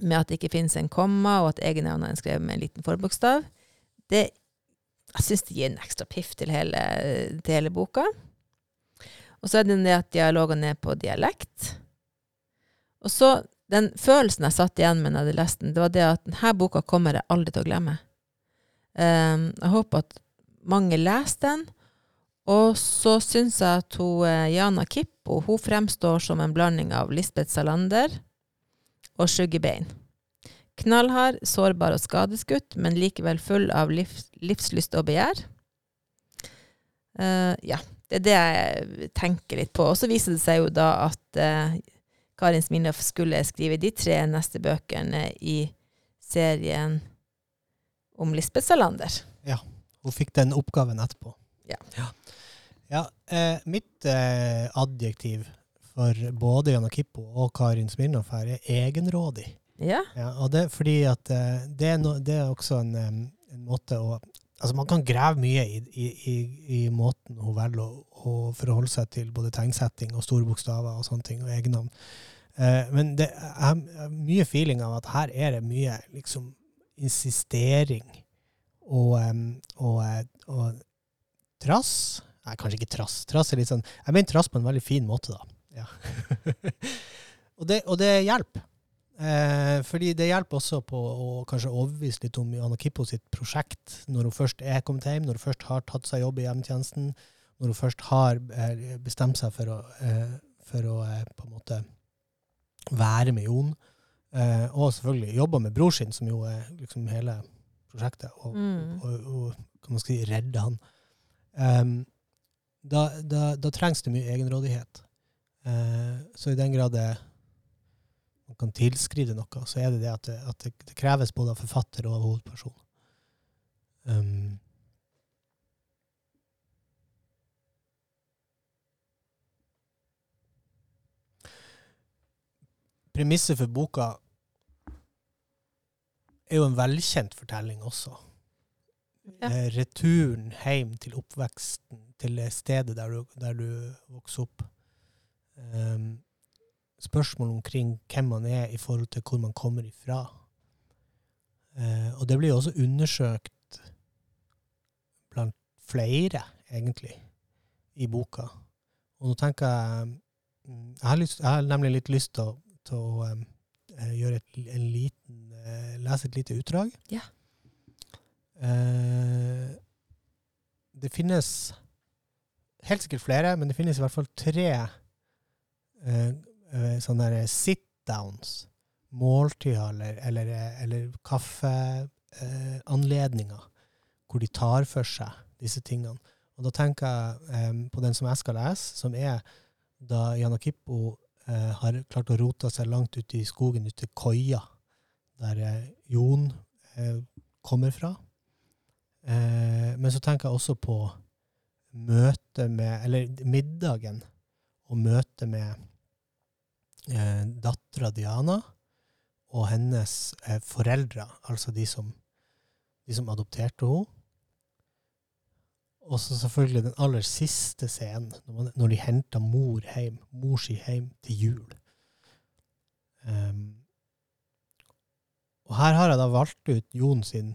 [0.00, 2.86] med at det ikke finnes en komma, og at egennavnet er skrevet med en liten
[2.86, 3.44] forbokstav,
[4.10, 4.30] det
[5.16, 6.80] jeg syns det gir en ekstra piff til hele,
[7.44, 8.04] til hele boka.
[9.40, 11.74] Og så er det det at dialogene er på dialekt.
[13.00, 15.92] Og så den følelsen jeg satt igjen med når jeg hadde lest den, det var
[15.94, 17.98] det at denne boka kommer jeg aldri til å glemme.
[18.98, 20.18] Um, jeg håper at
[20.66, 21.68] mange leser den.
[22.50, 27.12] Og så syns jeg at hun, eh, Jana Kippo hun fremstår som en blanding av
[27.14, 28.10] Lisbeth Salander
[29.20, 29.86] og Skyggebein.
[30.80, 35.44] Knallhard, sårbar og skadeskutt, men likevel full av livs, livslyst og begjær.
[37.20, 39.90] Uh, ja, det er det jeg tenker litt på.
[39.92, 41.76] Og så viser det seg jo da at uh,
[42.40, 45.62] Karin Smirnov skulle skrive de tre neste bøkene i
[46.24, 47.00] serien
[48.20, 49.20] om Lisbeth Salander.
[49.48, 49.60] Ja.
[50.00, 51.34] Hun fikk den oppgaven etterpå.
[51.68, 51.76] Ja.
[52.90, 55.44] Ja, eh, mitt eh, adjektiv
[55.94, 59.46] for både Jana Kippo og Karin Smirnov her er egenrådig.
[59.80, 60.02] Ja.
[60.16, 63.64] Ja, og det er fordi at eh, det, er no, det er også en, en
[63.64, 64.20] måte å
[64.60, 66.32] Altså, man kan grave mye i, i, i,
[66.76, 71.06] i måten hun velger å, å forholde seg til både tegnsetting og store bokstaver og
[71.06, 71.88] sånne ting, og egennavn.
[72.60, 73.78] Eh, men det har
[74.12, 76.50] mye feeling av at her er det mye liksom
[77.00, 78.04] insistering
[78.84, 79.44] og, em,
[79.78, 80.82] og, eh, og
[81.64, 82.20] trass.
[82.44, 83.22] Nei, kanskje ikke trass.
[83.30, 85.40] Trass er litt sånn Jeg mener trass på en veldig fin måte, da.
[85.80, 85.88] Ja.
[87.58, 88.68] og, det, og det hjelper.
[89.20, 93.98] Eh, fordi det hjelper også på å kanskje overbevise litt om Anna Kippo sitt prosjekt,
[94.08, 97.10] når hun først er kommet hjem, når hun først har tatt seg jobb i hjemmetjenesten,
[97.60, 100.38] når hun først har eh, bestemt seg for å, eh,
[100.70, 101.82] for å eh, på en måte
[102.96, 103.74] være med Jon.
[104.32, 107.40] Eh, og selvfølgelig jobbe med bror sin, som jo er liksom hele
[107.92, 109.00] prosjektet, og, Mm.
[109.02, 110.78] og, og kan man si, redde han.
[111.60, 112.06] Um,
[112.86, 115.02] da, da, da trengs det mye egenrådighet.
[115.66, 117.08] Eh, så i den grad det,
[118.50, 121.60] man kan tilskrive noe, så er det det at det, at det, kreves både av
[121.62, 122.74] forfatter og av hovedperson.
[124.10, 124.58] Um,
[133.14, 134.06] Premisset for boka
[136.50, 138.14] er jo en velkjent fortelling også.
[139.40, 139.50] Ja.
[139.50, 143.68] Eh, returen hjem til oppveksten, til stedet der du, der du
[144.14, 144.64] vokser opp.
[145.74, 146.22] Um,
[147.00, 150.20] spørsmål omkring hvem man er i forhold til hvor man kommer ifra.
[151.78, 153.80] Eh, og det blir jo også undersøkt
[155.30, 155.54] blant
[155.88, 157.14] flere, egentlig,
[157.94, 158.42] i boka.
[159.20, 160.06] Og nå tenker jeg
[160.64, 164.40] mm, Jeg har, lyst, jeg har nemlig litt lyst til å, til å eh, gjøre
[164.40, 166.92] et, en liten eh, Lese et lite utdrag.
[167.12, 167.22] Ja.
[168.60, 169.68] Eh,
[171.00, 171.74] det finnes
[172.88, 176.32] helt sikkert flere, men det finnes i hvert fall tre eh,
[177.02, 178.50] sånne der sit-downs,
[179.10, 180.46] måltider eller, eller,
[180.84, 183.62] eller kaffeanledninger,
[184.30, 185.30] hvor de tar for seg
[185.60, 186.18] disse tingene.
[186.60, 189.40] Og da tenker jeg eh, på den som jeg skal lese, som er
[190.00, 191.16] da Jana Kippo
[191.48, 194.60] eh, har klart å rote seg langt ute i skogen, ute til koia,
[195.40, 196.50] der eh, Jon
[197.00, 197.16] eh,
[197.64, 198.12] kommer fra.
[199.24, 201.00] Eh, men så tenker jeg også på
[201.90, 204.20] møtet med Eller middagen
[204.88, 205.74] og møtet med
[207.10, 208.60] eh, dattera Diana
[209.50, 210.14] og hennes
[210.46, 212.12] eh, foreldre, altså de som,
[213.06, 214.06] de som adopterte henne.
[216.10, 220.58] Og så selvfølgelig den aller siste scenen, når, man, når de henta mor hjem, mor
[220.58, 221.74] si hjem til jul.
[223.28, 223.76] Um,
[225.70, 227.52] og her har jeg da valgt ut Jon sin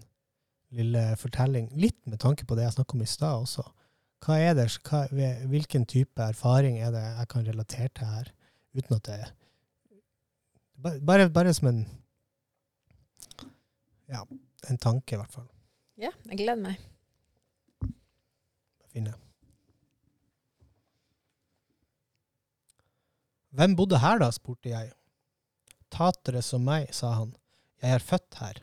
[0.75, 3.65] lille fortelling, litt med tanke på det jeg snakket om i stad også.
[4.23, 5.01] Hva er det, hva,
[5.51, 8.31] hvilken type erfaring er det jeg kan relatere til her,
[8.77, 9.33] uten at det ba-
[10.81, 11.85] Bare, bare som en
[14.05, 14.25] ja,
[14.69, 15.47] en tanke, i hvert fall.
[15.97, 16.81] Ja, jeg gleder meg.
[18.91, 19.15] Finne.
[23.55, 24.91] Hvem bodde her da, spurte jeg.
[25.93, 27.31] Tatere som meg, sa han.
[27.81, 28.61] Jeg er født her.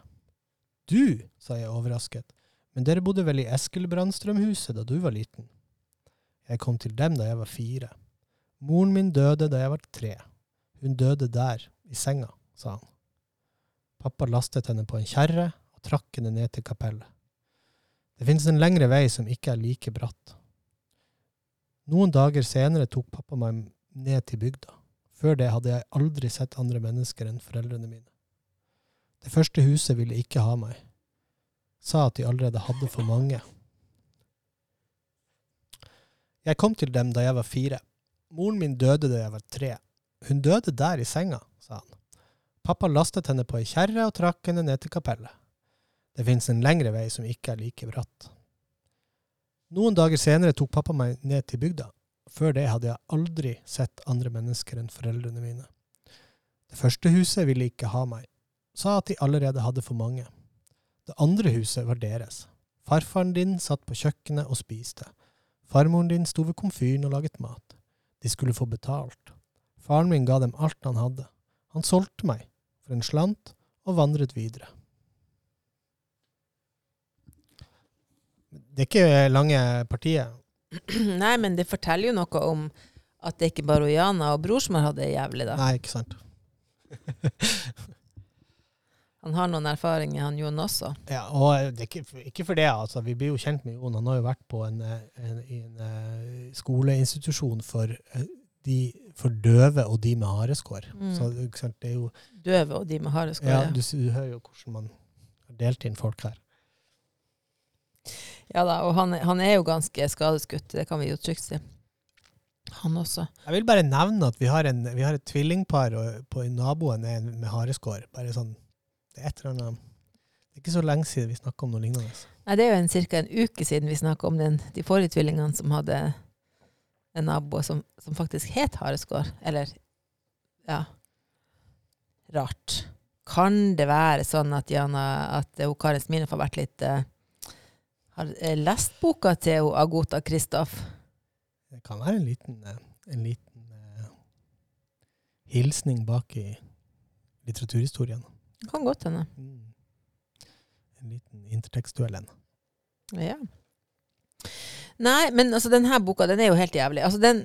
[0.90, 2.26] Du, sa jeg overrasket.
[2.76, 5.48] Men dere bodde vel i Eskil-Brandstrøm-huset da du var liten?
[6.48, 7.88] Jeg kom til dem da jeg var fire.
[8.62, 10.12] Moren min døde da jeg var tre.
[10.82, 12.86] Hun døde der, i senga, sa han.
[14.02, 17.06] Pappa lastet henne på en kjerre og trakk henne ned til kapellet.
[18.18, 20.36] Det finnes en lengre vei som ikke er like bratt.
[21.92, 24.72] Noen dager senere tok pappa meg ned til bygda.
[25.12, 28.08] Før det hadde jeg aldri sett andre mennesker enn foreldrene mine.
[29.22, 30.74] Det første huset ville ikke ha meg.
[31.82, 33.38] Sa at de allerede hadde for mange.
[36.42, 37.78] Jeg kom til dem da jeg var fire.
[38.34, 39.72] Moren min døde da jeg var tre.
[40.26, 41.98] Hun døde der i senga, sa han.
[42.62, 45.30] Pappa lastet henne på ei kjerre og trakk henne ned til kapellet.
[46.12, 48.28] Det fins en lengre vei som ikke er like bratt.
[49.72, 51.88] Noen dager senere tok pappa meg ned til bygda.
[52.32, 55.64] Før det hadde jeg aldri sett andre mennesker enn foreldrene mine.
[56.68, 58.24] Det første huset ville ikke ha meg,
[58.76, 60.24] sa at de allerede hadde for mange.
[61.08, 62.46] Det andre huset var deres.
[62.88, 65.08] Farfaren din satt på kjøkkenet og spiste.
[65.68, 67.76] Farmoren din sto ved komfyren og laget mat.
[68.22, 69.32] De skulle få betalt.
[69.80, 71.26] Faren min ga dem alt han hadde.
[71.72, 72.46] Han solgte meg
[72.84, 73.54] for en slant
[73.88, 74.68] og vandret videre.
[78.52, 80.32] Det er ikke lange partiet.
[81.22, 82.66] Nei, men det forteller jo noe om
[83.22, 85.56] at det ikke bare Jana og bror som har hatt det jævlig, da.
[85.60, 86.16] Nei, ikke sant.
[89.22, 90.88] Han har noen erfaringer, han Jon også.
[91.06, 93.04] Ja, og det ikke, ikke for det, altså.
[93.06, 93.94] Vi blir jo kjent med Jon.
[93.94, 98.24] Han har jo vært på en, en, en eh, skoleinstitusjon for, eh,
[98.66, 100.86] de, for døve og de med hareskår.
[100.94, 101.12] Mm.
[101.16, 101.30] Så
[101.82, 102.10] det jo
[102.44, 103.48] Døve og de med hareskår.
[103.48, 104.88] ja, Ja, du, du hører jo hvordan man
[105.48, 106.38] har delt inn folk her.
[108.54, 111.58] ja da, og han, han er jo ganske skadeskutt, det kan vi jo trygt si.
[112.82, 113.26] Han også.
[113.46, 117.04] Jeg vil bare nevne at vi har, en, vi har et tvillingpar og, på naboen
[117.04, 118.06] er en med hareskår.
[118.14, 118.54] Bare sånn
[119.12, 121.82] Det er et eller annet Det er ikke så lenge siden vi snakka om noe
[121.82, 122.08] lignende.
[122.46, 123.18] Nei, det er jo ca.
[123.18, 125.98] en uke siden vi snakka om den, de forrige tvillingene som hadde
[127.14, 129.28] en nabo som, som faktisk het Hareskår.
[129.42, 129.70] Eller
[130.68, 130.84] ja
[132.32, 132.86] Rart.
[133.28, 135.04] Kan det være sånn at Jana,
[135.38, 137.04] at uh, Karin Smirnov har vært litt uh,
[138.16, 140.74] Har eh, lest boka til uh, Agota Kristoff?
[141.72, 142.58] Det kan være en liten,
[143.08, 143.68] en liten
[145.52, 146.46] hilsning bak i
[147.48, 148.20] litteraturhistorien.
[148.60, 149.26] Det Kan godt hende.
[149.36, 149.72] Mm.
[151.00, 152.28] En liten intertekstuell en.
[153.12, 153.36] Ja.
[155.02, 157.02] Nei, men altså, denne boka den er jo helt jævlig.
[157.02, 157.42] Altså, den,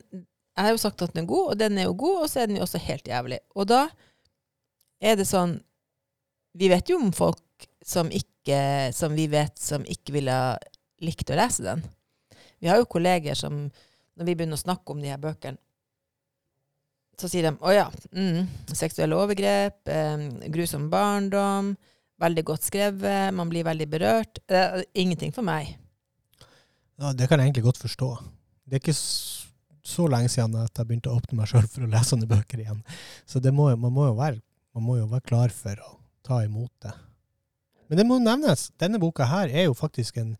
[0.57, 2.41] jeg har jo sagt at den er god, og den er jo god, og så
[2.41, 3.39] er den jo også helt jævlig.
[3.57, 3.87] Og da
[5.01, 5.59] er det sånn
[6.57, 10.55] Vi vet jo om folk som ikke Som vi vet som ikke ville ha
[11.05, 11.83] likt å lese den.
[12.57, 13.67] Vi har jo kolleger som,
[14.17, 15.59] når vi begynner å snakke om de her bøkene,
[17.21, 17.83] så sier de å ja,
[18.17, 21.75] mm, seksuelle overgrep, eh, grusom barndom,
[22.17, 24.41] veldig godt skrevet, man blir veldig berørt.
[24.49, 25.75] Er ingenting for meg.
[26.97, 28.09] Ja, det kan jeg egentlig godt forstå.
[28.67, 28.97] Det er ikke
[29.87, 32.61] så lenge siden at jeg begynte å åpne meg sjøl for å lese sånne bøker
[32.63, 32.83] igjen.
[33.29, 34.41] Så det må, man, må være,
[34.75, 35.93] man må jo være klar for å
[36.27, 36.93] ta imot det.
[37.87, 40.33] Men det må nevnes, denne boka her er jo faktisk en,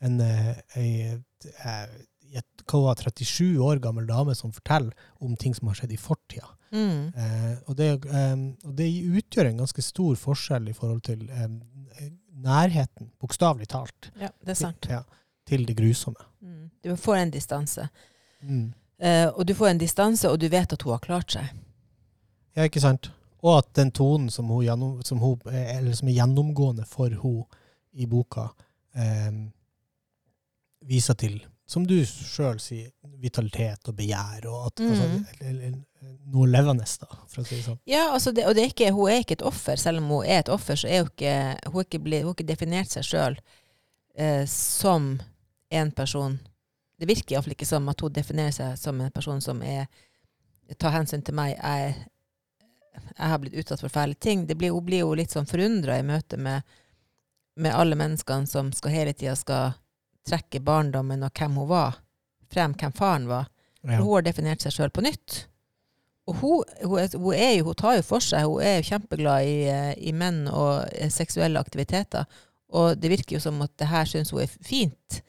[0.00, 1.96] en, en, en eh,
[2.66, 6.48] hva 37 år gammel dame som forteller om ting som har skjedd i fortida.
[6.74, 7.12] Mm.
[7.14, 8.34] Eh, og, det, eh,
[8.66, 8.88] og det
[9.20, 12.08] utgjør en ganske stor forskjell i forhold til eh,
[12.46, 14.88] nærheten, bokstavelig talt, Ja, det er sant.
[14.90, 15.04] Ja,
[15.48, 16.26] til det grusomme.
[16.42, 16.70] Mm.
[16.82, 17.88] Du får en distanse.
[18.42, 18.72] Mm.
[19.02, 21.50] Uh, og du får en distanse, og du vet at hun har klart seg.
[22.56, 23.10] Ja, ikke sant?
[23.44, 27.12] Og at den tonen som, hun gjennom, som, hun, eh, eller som er gjennomgående for
[27.20, 27.44] hun
[27.92, 28.48] i boka,
[28.96, 29.28] eh,
[30.88, 31.36] viser til,
[31.68, 32.88] som du sjøl sier,
[33.20, 34.88] vitalitet og begjær, og at, mm.
[34.88, 35.76] altså, eller, eller,
[36.32, 37.78] noe levende, da, for å si det sånn.
[37.90, 39.78] Ja, altså det, og det er ikke, hun er ikke et offer.
[39.80, 41.36] Selv om hun er et offer, så er hun ikke
[41.72, 43.38] Hun ikke, blitt- hun ikke definert seg sjøl
[44.14, 45.16] eh, som
[45.70, 46.38] en person
[46.96, 49.84] Det virker iallfall ikke som at hun definerer seg som en person som er
[50.80, 51.52] tar hensyn til meg.
[51.60, 51.94] Jeg,
[53.12, 54.46] jeg har blitt utsatt for fæle ting.
[54.48, 56.64] Det blir, hun blir jo litt sånn forundra i møte med,
[57.60, 59.76] med alle menneskene som skal hele tida skal
[60.26, 62.00] trekke barndommen og hvem hun var,
[62.52, 63.52] frem hvem faren var.
[63.82, 64.00] Ja.
[64.00, 65.44] Hun har definert seg sjøl på nytt.
[66.26, 68.88] Og hun, hun, er, hun, er jo, hun tar jo for seg, hun er jo
[68.88, 69.58] kjempeglad i,
[70.10, 72.26] i menn og seksuelle aktiviteter.
[72.74, 75.20] Og det virker jo som at det her syns hun er fint.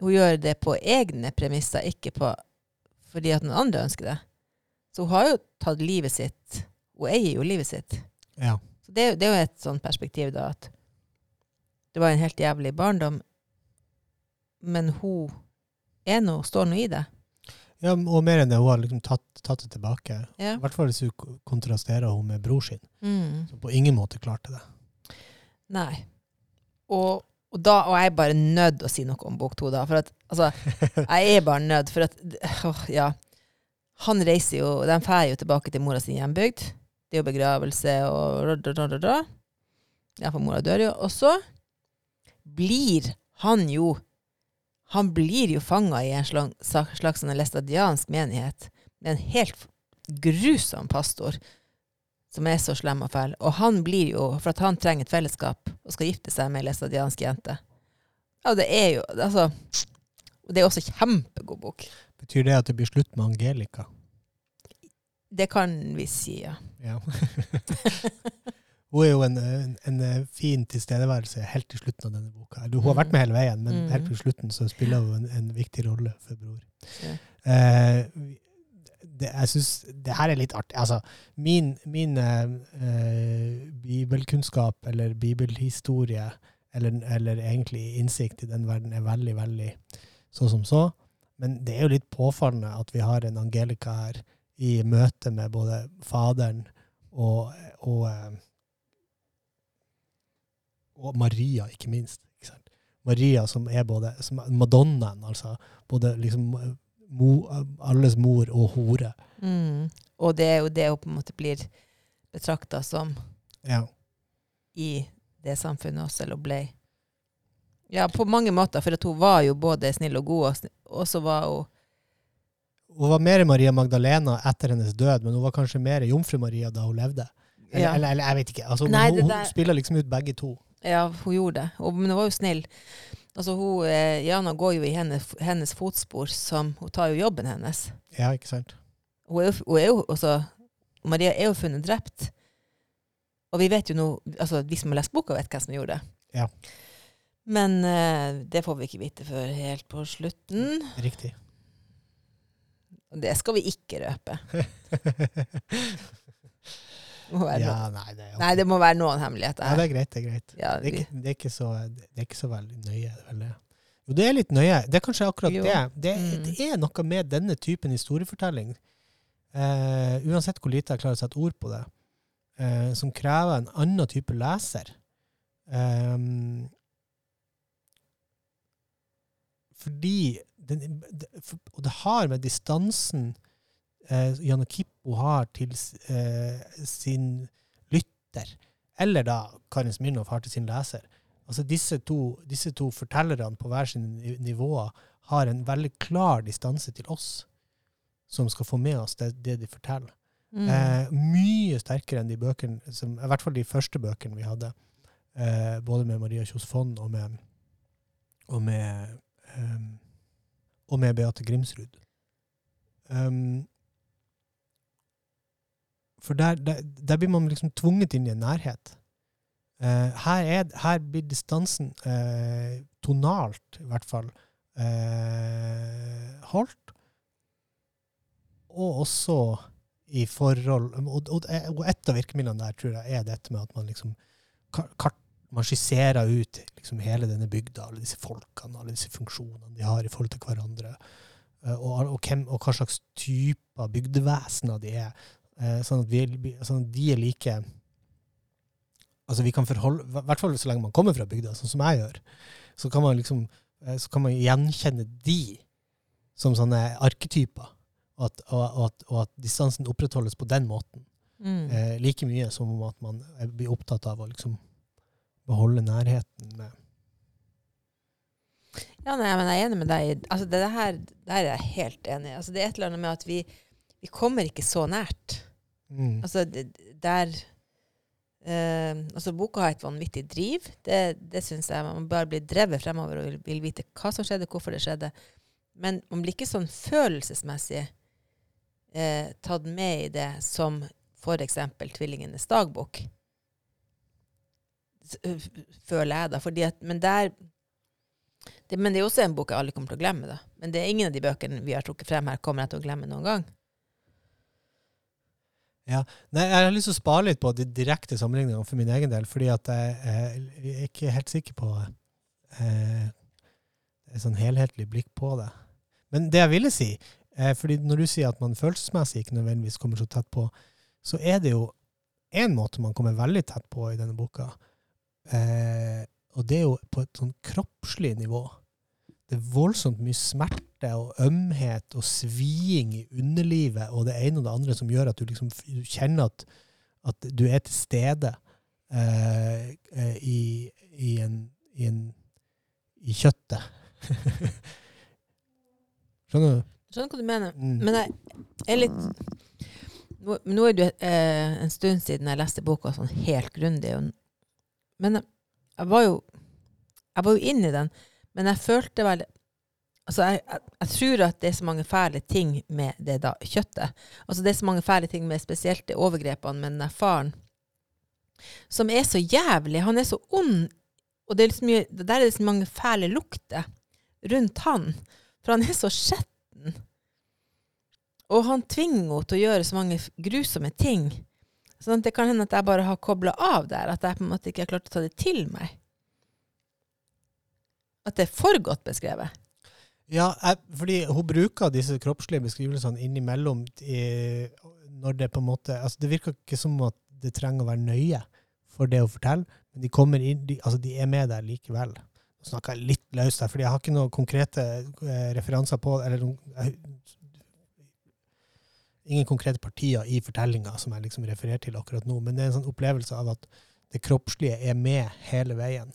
[0.00, 2.34] Hun gjør det på egne premisser, ikke på
[3.10, 4.18] fordi at noen andre ønsker det.
[4.94, 6.60] Så hun har jo tatt livet sitt.
[6.98, 8.00] Hun eier jo livet sitt.
[8.38, 8.58] ja.
[8.86, 10.70] Så det, det er jo et sånt perspektiv, da, at
[11.94, 13.20] det var en helt jævlig barndom,
[14.62, 15.30] men hun
[16.06, 17.04] er nå, står nå i det.
[17.84, 20.16] ja, og mer enn det, hun har liksom tatt, tatt det tilbake.
[20.40, 20.54] Ja.
[20.56, 23.46] I hvert fall hvis hun kontrasterer henne med bror sin, Mm.
[23.48, 24.62] som på ingen måte klarte det.
[25.70, 26.04] Nei.
[26.90, 29.82] Og, og da og jeg er bare nødt å si noe om bok to, da.
[29.88, 30.50] For at, altså,
[31.02, 32.16] jeg er bare nødt, for at
[32.70, 33.10] åh, Ja.
[34.06, 36.62] Han reiser jo De drar jo tilbake til mora sin hjembygd.
[37.10, 39.16] Det er jo begravelse og da, da, da, da.
[40.22, 40.92] Ja, for mora dør jo.
[41.04, 41.34] Og så
[42.44, 43.10] blir
[43.44, 43.96] han jo
[44.94, 49.68] Han blir jo fanga i en slags, slags sånn læstadiansk menighet med en helt
[50.24, 51.36] grusom pastor
[52.30, 53.34] som er så slem og fæl.
[53.40, 56.62] Og han blir jo, for at han trenger et fellesskap og skal gifte seg med
[56.62, 57.56] ei læstadiansk jente.
[58.44, 59.50] Ja, det er jo Altså
[60.48, 61.84] Det er også kjempegod bok.
[62.20, 63.84] Betyr det at det blir slutt med Angelica?
[65.30, 66.54] Det kan vi si, ja.
[66.82, 66.96] Ja.
[68.90, 72.64] hun er jo en, en, en fin tilstedeværelse helt til slutten av denne boka.
[72.66, 73.90] Hun har vært med hele veien, men Mm.
[73.92, 76.58] helt til slutten så spiller hun en, en viktig rolle for bror.
[77.04, 77.12] Ja.
[77.46, 78.00] Eh,
[79.20, 79.70] det, jeg syns
[80.06, 80.76] det her er litt artig.
[80.80, 81.00] Altså,
[81.36, 86.30] min, min eh, eh, bibelkunnskap eller bibelhistorie,
[86.74, 89.70] eller, eller egentlig innsikt i den verden, er veldig, veldig
[90.30, 90.88] så som så.
[91.40, 94.20] Men det er jo litt påfallende at vi har en Angelica her
[94.60, 96.66] i møte med både faderen
[97.10, 98.34] og, og, eh,
[101.00, 102.20] og Maria, ikke minst.
[102.42, 102.58] Ikke?
[103.08, 105.56] Maria som er både som Madonnaen, altså.
[105.88, 106.74] Både liksom eh,
[107.10, 107.48] mo,
[107.82, 109.12] alles mor og hore.
[109.42, 109.88] Mm.
[110.20, 111.62] Og det er jo det hun på en måte blir
[112.32, 113.14] betrakta som
[113.66, 113.86] Ja.
[114.76, 115.06] i
[115.42, 116.68] det samfunnet også, eller ble.
[117.90, 121.46] Ja, på mange måter, for hun var jo både snill og god, og, så var
[121.48, 121.66] hun
[122.96, 126.70] Hun var mer Maria Magdalena etter hennes død, men hun var kanskje mer Jomfru Maria
[126.70, 127.26] da hun levde.
[127.72, 127.94] Eller, Ja.
[127.94, 128.64] eller, eller jeg vet ikke.
[128.66, 130.56] Altså, Nei, hun, hun der- spiller liksom ut begge to.
[130.86, 131.68] Ja, hun gjorde det.
[131.78, 132.62] Og, men hun var jo snill.
[133.36, 137.48] Altså, hun, eh, Jana går jo i hennes, hennes fotspor, som hun tar jo jobben
[137.48, 137.88] hennes.
[138.18, 138.74] Ja, ikke sant?
[139.30, 140.36] Hun er jo, hun er jo også,
[141.04, 142.30] Maria er jo funnet drept.
[143.50, 144.06] Og vi vet jo nå,
[144.38, 146.00] altså de som har lest boka, vet hvem som gjorde det.
[146.40, 146.46] Ja.
[147.50, 150.84] Men eh, det får vi ikke vite før helt på slutten.
[151.02, 151.32] Riktig.
[153.10, 154.38] Det skal vi ikke røpe.
[157.32, 157.94] Må være ja, noen.
[157.94, 159.76] nei, det Nei, det må være noen hemmeligheter ja, her.
[159.76, 160.10] det er greit.
[160.10, 160.54] Det er greit.
[160.58, 163.12] Ja, Det er, ikke, det, er ikke så, det er ikke så veldig nøye.
[163.28, 163.44] vel.
[164.08, 164.78] Jo, det er litt nøye.
[164.90, 165.62] Det er kanskje akkurat Jo.
[165.62, 165.78] det.
[166.08, 166.44] Det, Mm.
[166.48, 168.72] det er noe med denne typen historiefortelling,
[169.54, 171.84] eh, uansett hvor lite jeg klarer å sette ord på det,
[172.58, 174.90] eh, som krever en annen type leser.
[175.70, 176.68] Um,
[179.80, 181.02] fordi den,
[181.72, 183.36] Og det har med distansen
[184.10, 185.72] eh, Janne Kippo har til
[186.08, 187.48] eh, sin
[187.92, 188.56] lytter,
[189.00, 189.38] eller da
[189.72, 191.06] Karin Smirnov har til sin leser.
[191.50, 194.90] Altså disse to, disse to fortellerne på hver sine nivå nivåer
[195.30, 197.46] har en veldig klar distanse til oss,
[198.28, 200.10] som skal få med oss det, det de forteller.
[200.52, 200.68] mm.
[200.68, 204.72] Eh, mye sterkere enn de bøkene, som, i hvert fall de første bøkene vi hadde.
[205.38, 207.38] Eh, både med Maria Kjos Fonn og med,
[208.50, 209.18] og med,
[209.56, 210.00] um,
[210.88, 212.00] og med Beate Grimsrud.
[213.10, 213.68] Um,
[216.22, 218.96] for der, der, der blir man liksom tvunget inn i en nærhet.
[219.80, 224.28] Uh, her, er, her blir distansen uh, tonalt, i hvert fall,
[224.76, 226.92] uh, holdt.
[228.70, 229.56] Og også
[230.10, 231.46] i forhold Og, og,
[231.76, 234.12] og et av virkemidlene der tror jeg er dette med at man liksom
[234.74, 235.16] ka- kart,
[235.50, 240.04] man skisserer ut liksom hele denne bygda, alle disse folkene, alle disse funksjonene de har
[240.04, 240.94] i forhold til hverandre.
[241.62, 245.10] Og, og, hvem, og hva slags typer bygdevesener de er.
[245.60, 247.54] Eh, Sånn at, vi, sånn at de er like
[249.30, 251.82] Altså vi kan forholde, I hvert fall så lenge man kommer fra bygda, sånn som
[251.86, 252.16] jeg gjør,
[252.80, 253.44] så kan man liksom
[253.86, 255.36] eh, så kan man gjenkjenne de
[256.34, 257.68] som sånne arketyper.
[258.18, 261.04] Og at, og, at, og at distansen opprettholdes på den måten.
[261.38, 261.70] mm.
[261.70, 264.58] Eh, like mye som om at man er- blir opptatt av å liksom
[265.46, 266.72] beholde nærheten med
[269.06, 270.26] Ja, nei, men jeg er enig med deg.
[270.30, 272.34] Altså, det, her, det her er jeg helt enig i.
[272.36, 273.38] Altså, det er et eller annet med at vi,
[274.02, 275.38] vi kommer ikke så nært.
[275.90, 276.20] Mm.
[276.22, 277.34] Altså, der
[278.46, 280.66] eh, Altså, boka har et vanvittig driv.
[280.86, 281.84] Det, det syns jeg.
[281.84, 285.12] Man bare blir drevet fremover og vil, vil vite hva som skjedde, hvorfor det skjedde.
[285.80, 290.82] Men man blir ikke sånn følelsesmessig eh, tatt med i det som
[291.20, 291.58] f.eks.
[291.96, 293.02] Tvillingenes dagbok.
[295.88, 296.40] Føler jeg, da.
[296.42, 297.32] Fordi at, men der
[298.70, 300.28] det, Men det er også en bok jeg aldri kommer til å glemme.
[300.30, 300.38] da.
[300.62, 302.80] Men det er ingen av de bøkene vi har trukket frem her, kommer jeg til
[302.80, 303.44] å glemme noen gang.
[305.88, 309.10] Nei, jeg har lyst til å spare litt på de direkte sammenligningene for min egen
[309.10, 311.70] del, fordi at jeg, jeg er ikke helt sikker på
[312.60, 313.08] eh,
[314.10, 315.48] et sånn helhetlig blikk på det.
[316.14, 316.90] Men det jeg ville si,
[317.36, 320.46] eh, fordi når du sier at man følelsesmessig ikke nødvendigvis kommer så tett på,
[321.02, 321.66] så er det jo
[322.30, 324.46] en måte man kommer veldig tett på i denne boka,
[325.34, 326.04] eh,
[326.38, 328.44] og det er jo på et sånn kroppslig nivå.
[329.30, 334.46] Det er voldsomt mye smerte og ømhet og sviing i underlivet og det ene og
[334.48, 336.42] det andre som gjør at du liksom du kjenner at,
[337.06, 338.32] at du er til stede
[338.90, 340.40] eh, eh, i,
[340.98, 341.36] i, en,
[341.78, 342.00] i, en,
[343.06, 343.70] i kjøttet.
[346.30, 346.66] Skjønner du?
[346.90, 347.54] Skjønner hva du mener.
[347.54, 347.78] Mm.
[347.86, 348.10] Men jeg
[348.66, 349.00] er litt
[350.20, 353.94] Nå, nå er det eh, en stund siden jeg leste boka sånn helt grundig.
[355.00, 355.24] Men jeg,
[355.78, 356.18] jeg var jo
[357.14, 357.88] Jeg var jo inne i den,
[358.36, 359.28] men jeg følte vel
[360.10, 363.30] Altså, jeg, jeg, jeg tror at det er så mange fæle ting med det da,
[363.46, 363.92] kjøttet.
[364.26, 367.30] Altså, det er så mange fæle ting med spesielt de overgrepene med den der faren,
[368.68, 369.84] som er så jævlig.
[369.86, 370.66] Han er så ond,
[371.28, 371.70] og det er liksom
[372.00, 373.68] der er det så mange fæle lukter
[374.32, 374.94] rundt han.
[375.44, 376.74] For han er så skjetten.
[378.30, 381.08] Og han tvinger henne til å gjøre så mange grusomme ting.
[381.80, 383.94] Sånn at det kan hende at jeg bare har kobla av der.
[383.94, 385.72] At jeg på en måte ikke har klart å ta det til meg.
[388.10, 389.30] At det er for godt beskrevet.
[390.10, 394.00] Ja, jeg, fordi hun bruker disse kroppslige beskrivelsene innimellom i,
[395.00, 397.84] når det på en måte altså Det virker ikke som at det trenger å være
[397.84, 398.22] nøye
[398.70, 401.92] for det å fortelle, men de kommer inn, de, altså de er med der likevel.
[401.92, 405.98] Nå snakker jeg litt løst der, fordi jeg har ikke noen konkrete eh, referanser på
[406.02, 406.76] eller jeg,
[409.10, 412.50] Ingen konkrete partier i fortellinga som jeg liksom refererer til akkurat nå, men det er
[412.50, 413.48] en sånn opplevelse av at
[413.90, 415.90] det kroppslige er med hele veien.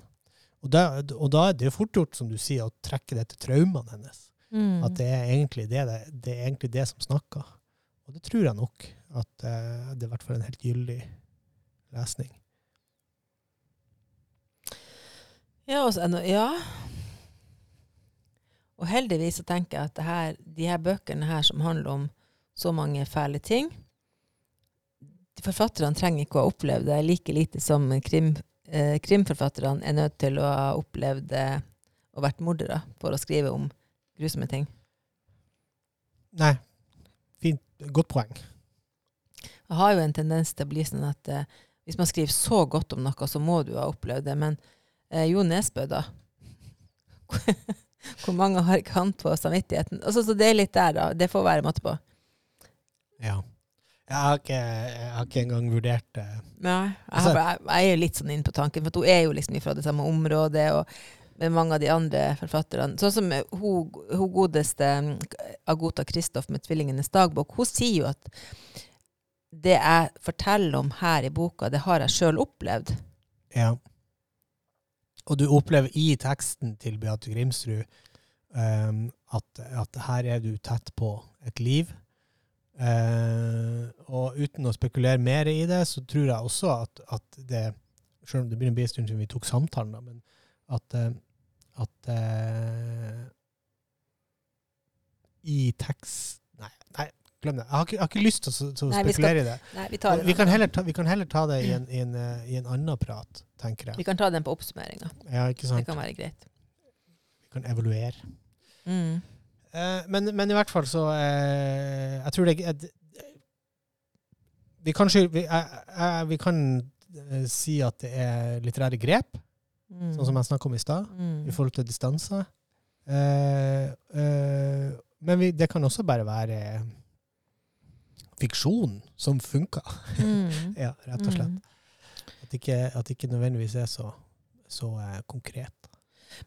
[0.66, 3.41] Og da, og da er det fort gjort, som du sier, å trekke det til
[3.47, 4.24] traumene hennes.
[4.86, 7.45] At det er egentlig det, det, det er egentlig det som snakker.
[8.05, 8.88] Og det tror jeg nok.
[9.16, 10.97] At uh, det er i hvert fall en helt gyldig
[11.95, 12.32] lesning.
[15.70, 16.49] Ja, også, ja.
[18.76, 22.09] Og heldigvis så tenker jeg at det her, de her bøkene her som handler om
[22.55, 23.72] så mange fæle ting
[25.43, 28.34] forfatterne trenger ikke å ha opplevd det like lite som krim,
[28.68, 31.34] eh, krimforfatterne er nødt til å ha opplevd
[32.16, 33.68] og vært mordere for å skrive om
[34.20, 34.66] grusomme ting.
[36.39, 36.55] Nei.
[37.43, 37.61] Fint.
[37.91, 38.32] Godt poeng.
[39.66, 41.47] Jeg har jo en tendens til å bli sånn at eh,
[41.86, 44.36] hvis man skriver så godt om noe, så må du ha opplevd det.
[44.39, 44.57] Men
[45.11, 46.03] eh, Jo Nesbø, da?
[48.22, 50.03] Hvor mange har ikke han på samvittigheten?
[50.05, 51.09] Altså, så det er litt der, da.
[51.18, 51.95] Det får være måte på.
[53.24, 53.39] Ja.
[54.06, 56.26] Jeg har ikke, jeg har ikke engang vurdert det.
[56.62, 59.10] Nei, jeg, Altså- har, jeg, jeg er jo litt sånn inne på tanken, for hun
[59.10, 60.72] er jo liksom fra det samme området.
[60.78, 60.86] og
[61.38, 62.95] med mange av de andre forfatterne.
[62.99, 65.10] Sånn som hun, hun godeste mm,
[65.68, 68.30] Agota Kristoff med 'Tvillingenes dagbok', hun sier jo at
[69.51, 72.95] det jeg forteller om her i boka, det har jeg sjøl opplevd.
[73.56, 73.74] Ja.
[75.26, 77.84] Og du opplever i teksten til Beate Grimsrud
[78.56, 81.91] um, at, at her er du tett på et liv.
[82.76, 87.61] Eh, og uten å spekulere mer i det, så tror jeg også at, at det
[88.26, 90.17] Selv om det begynner å bli en stund siden vi tok samtalen, da, men
[90.73, 91.11] at, eh,
[91.84, 93.19] at eh,
[95.45, 97.05] I tekst Nei, nei
[97.45, 97.65] glem det.
[97.67, 99.45] Jeg har ikke, jeg har ikke lyst til å, til å Nei, spekulere skal- i
[99.51, 99.76] det.
[99.78, 101.99] Nei, vi tar, Vi kan, heller ta, vi kan heller ta det i en, i
[102.01, 103.97] en, eh, i en annen prat, tenker jeg.
[103.99, 105.11] vi kan ta den på oppsummeringa.
[105.30, 106.47] Ja, Det kan være greit.
[107.45, 108.17] Vi kan evaluere.
[108.86, 109.21] Mm.
[109.76, 112.76] Eh, men, men i hvert fall så eh, Jeg tror det er
[114.86, 119.41] Vi kan, vi, eh, eh, vi kan eh, si at det er litterære grep,
[119.86, 120.15] Mm.
[120.15, 121.41] sånn som jeg snakka om i stad, mm.
[121.45, 122.41] i forhold til distanser.
[123.05, 124.88] Eh, eh,
[125.21, 126.57] men vi, det kan også bare være
[128.41, 129.86] fiksjon som funker.
[130.19, 130.73] Mm.
[130.84, 131.53] ja, rett og slett.
[131.53, 132.32] Mm.
[132.41, 134.09] At det ikke, at ikke nødvendigvis er så,
[134.67, 135.89] så eh, konkret.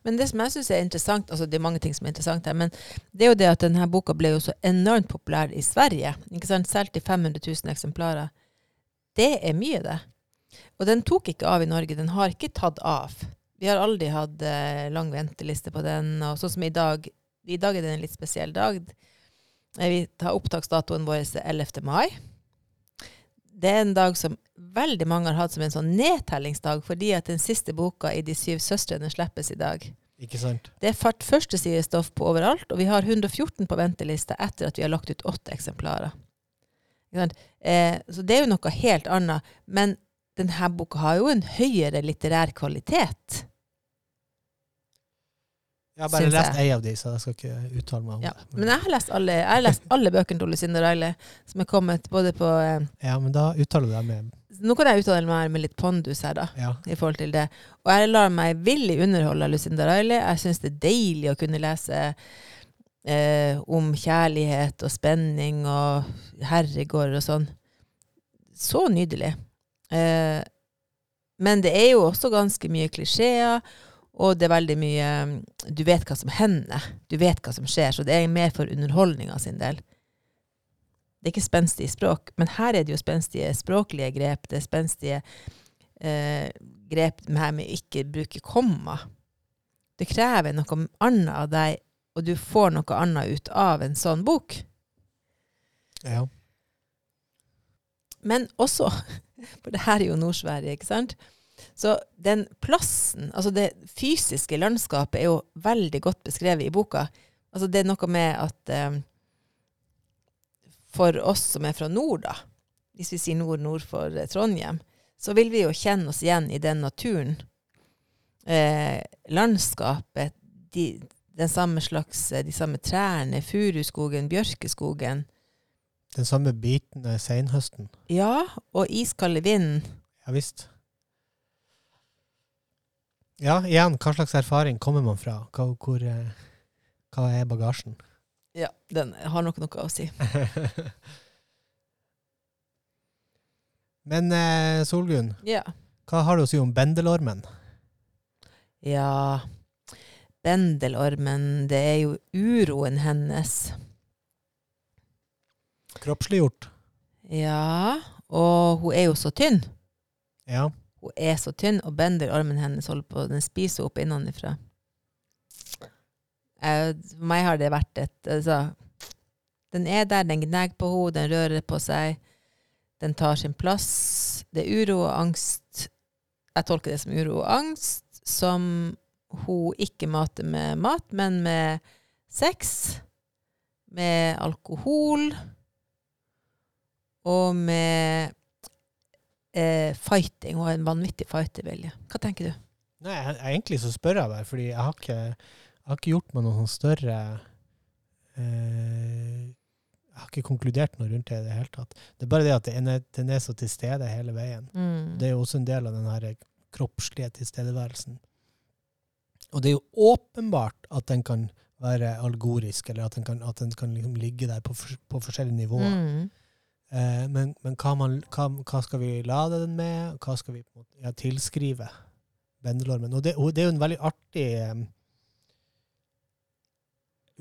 [0.05, 2.47] Men det som jeg syns er interessant, altså det er mange ting som er interessant
[2.47, 2.73] her, men
[3.13, 6.15] det er jo det at denne boka ble jo så enormt populær i Sverige.
[6.33, 6.71] ikke sant?
[6.71, 8.31] Solgt i 500 000 eksemplarer.
[9.19, 9.99] Det er mye, det.
[10.79, 11.97] Og den tok ikke av i Norge.
[11.99, 13.15] Den har ikke tatt av.
[13.59, 16.21] Vi har aldri hatt eh, lang venteliste på den.
[16.23, 17.09] og sånn som I dag
[17.49, 18.79] I dag er det en litt spesiell dag.
[19.79, 21.83] Eh, Vi tar Opptaksdatoen vår 11.
[21.83, 22.07] mai.
[23.59, 24.37] Det er en dag som
[24.79, 28.37] veldig mange har hatt som en sånn nedtellingsdag, fordi at den siste boka i De
[28.39, 29.83] syv søstrene slippes i dag.
[30.19, 30.71] Ikke sant?
[30.83, 34.85] Det er fart førstesidestoff på overalt, og vi har 114 på venteliste etter at vi
[34.87, 36.15] har lagt ut åtte eksemplarer.
[37.15, 39.47] Eh, så det er jo noe helt annet.
[39.67, 39.97] Men
[40.39, 43.45] denne boka har jo en høyere litterær kvalitet.
[45.99, 48.31] Jeg har bare lest ei av de, så jeg skal ikke uttale meg om Ja.
[48.39, 48.59] det.
[48.61, 51.15] Men jeg har lest alle, jeg har lest alle bøkene til Lucinda Riley
[51.51, 54.29] som er kommet både på eh, ja, men da uttaler du deg med
[54.63, 56.47] Nå kan jeg uttale meg med litt pondus her, da.
[56.59, 56.71] Ja.
[56.87, 57.45] i forhold til det.
[57.85, 60.17] Og jeg lar meg villig underholde av Lucinda Riley.
[60.19, 62.01] Jeg syns det er deilig å kunne lese
[63.07, 66.09] eh, om kjærlighet og spenning og
[66.43, 67.47] herregård og sånn.
[68.59, 69.35] Så nydelig.
[69.95, 70.41] Eh,
[71.39, 73.63] men det er jo også ganske mye klisjeer,
[74.19, 75.11] og det er veldig mye
[75.71, 76.85] Du vet hva som hender.
[77.11, 79.79] Du vet hva som skjer, så det er mer for underholdninga sin del.
[81.19, 84.47] Det er ikke spenstige språk, men her er det jo spenstige språklige grep.
[84.51, 85.21] Det er spenstige
[86.01, 86.49] eh,
[86.91, 88.99] grep med her med ikke bruke komma.
[89.99, 91.81] Det krever noe annet av deg,
[92.15, 94.61] og du får noe annet ut av en sånn bok.
[96.07, 96.27] ja.
[98.27, 98.91] Men også,
[99.63, 101.15] for det her er jo Nord-Sverige, ikke sant?
[101.75, 107.07] Så den plassen, altså det fysiske landskapet, er jo veldig godt beskrevet i boka.
[107.55, 108.99] Altså det er noe med at eh,
[110.95, 112.35] for oss som er fra nord, da,
[112.99, 114.81] hvis vi sier nord nord for eh, Trondheim,
[115.19, 117.37] så vil vi jo kjenne oss igjen i den naturen.
[118.47, 120.35] Eh, landskapet,
[120.75, 120.87] de,
[121.39, 125.27] den samme slags, eh, de samme trærne, furuskogen, bjørkeskogen.
[126.17, 127.91] Den samme bitende seinhøsten.
[128.11, 129.83] Ja, og iskalde vinden.
[130.27, 130.69] Ja visst.
[133.41, 135.37] Ja, igjen, hva slags erfaring kommer man fra?
[135.55, 136.31] Hva, hvor, eh,
[137.15, 137.95] hva er bagasjen?
[138.59, 140.09] Ja, den har nok noe å si.
[144.09, 145.63] Men eh, Solgunn, Ja.
[146.09, 147.43] hva har du å si om bendelormen?
[148.81, 149.41] Ja,
[150.43, 153.73] bendelormen, det er jo uroen hennes.
[155.99, 156.71] Kroppsliggjort?
[157.29, 157.99] Ja,
[158.31, 159.61] og hun er jo så tynn.
[160.49, 160.71] Ja.
[161.01, 164.57] Hun er så tynn, og bender armen hennes holder på, den spiser opp innenfra.
[166.59, 168.73] For meg har det vært et altså,
[169.71, 172.17] Den er der, den gnager på henne, den rører på seg.
[172.99, 174.45] Den tar sin plass.
[174.51, 175.89] Det er uro og angst.
[176.57, 178.63] Jeg tolker det som uro og angst, som
[179.45, 181.85] hun ikke mater med mat, men med
[182.33, 182.99] sex,
[183.93, 185.29] med alkohol
[187.29, 188.35] og med
[189.57, 190.59] eh, fighting.
[190.59, 191.93] og en vanvittig fightervilje.
[192.09, 192.65] Hva tenker du?
[193.07, 196.15] Nei, jeg, jeg, egentlig så spør jeg deg, fordi jeg har ikke, jeg har ikke
[196.17, 197.19] gjort meg noe sånn større
[198.35, 201.95] eh, Jeg har ikke konkludert noe rundt det i det hele tatt.
[202.19, 204.67] Det er bare det at den er, den er så til stede hele veien.
[204.75, 205.19] Mm.
[205.21, 206.33] Det er jo også en del av den her
[206.75, 208.19] kroppslige tilstedeværelsen.
[209.55, 211.47] Og det er jo åpenbart at den kan
[211.81, 214.75] være algorisk, eller at den kan, at den kan liksom ligge der på,
[215.09, 215.95] på forskjellige nivåer.
[215.95, 216.27] Mm.
[216.89, 220.17] Eh, men men hva, man, hva, hva skal vi lade den med?
[220.25, 220.63] Hva skal vi
[221.03, 221.89] ja, tilskrive
[222.65, 223.13] bendelormen?
[223.13, 224.87] Og det, og det er jo en veldig artig eh,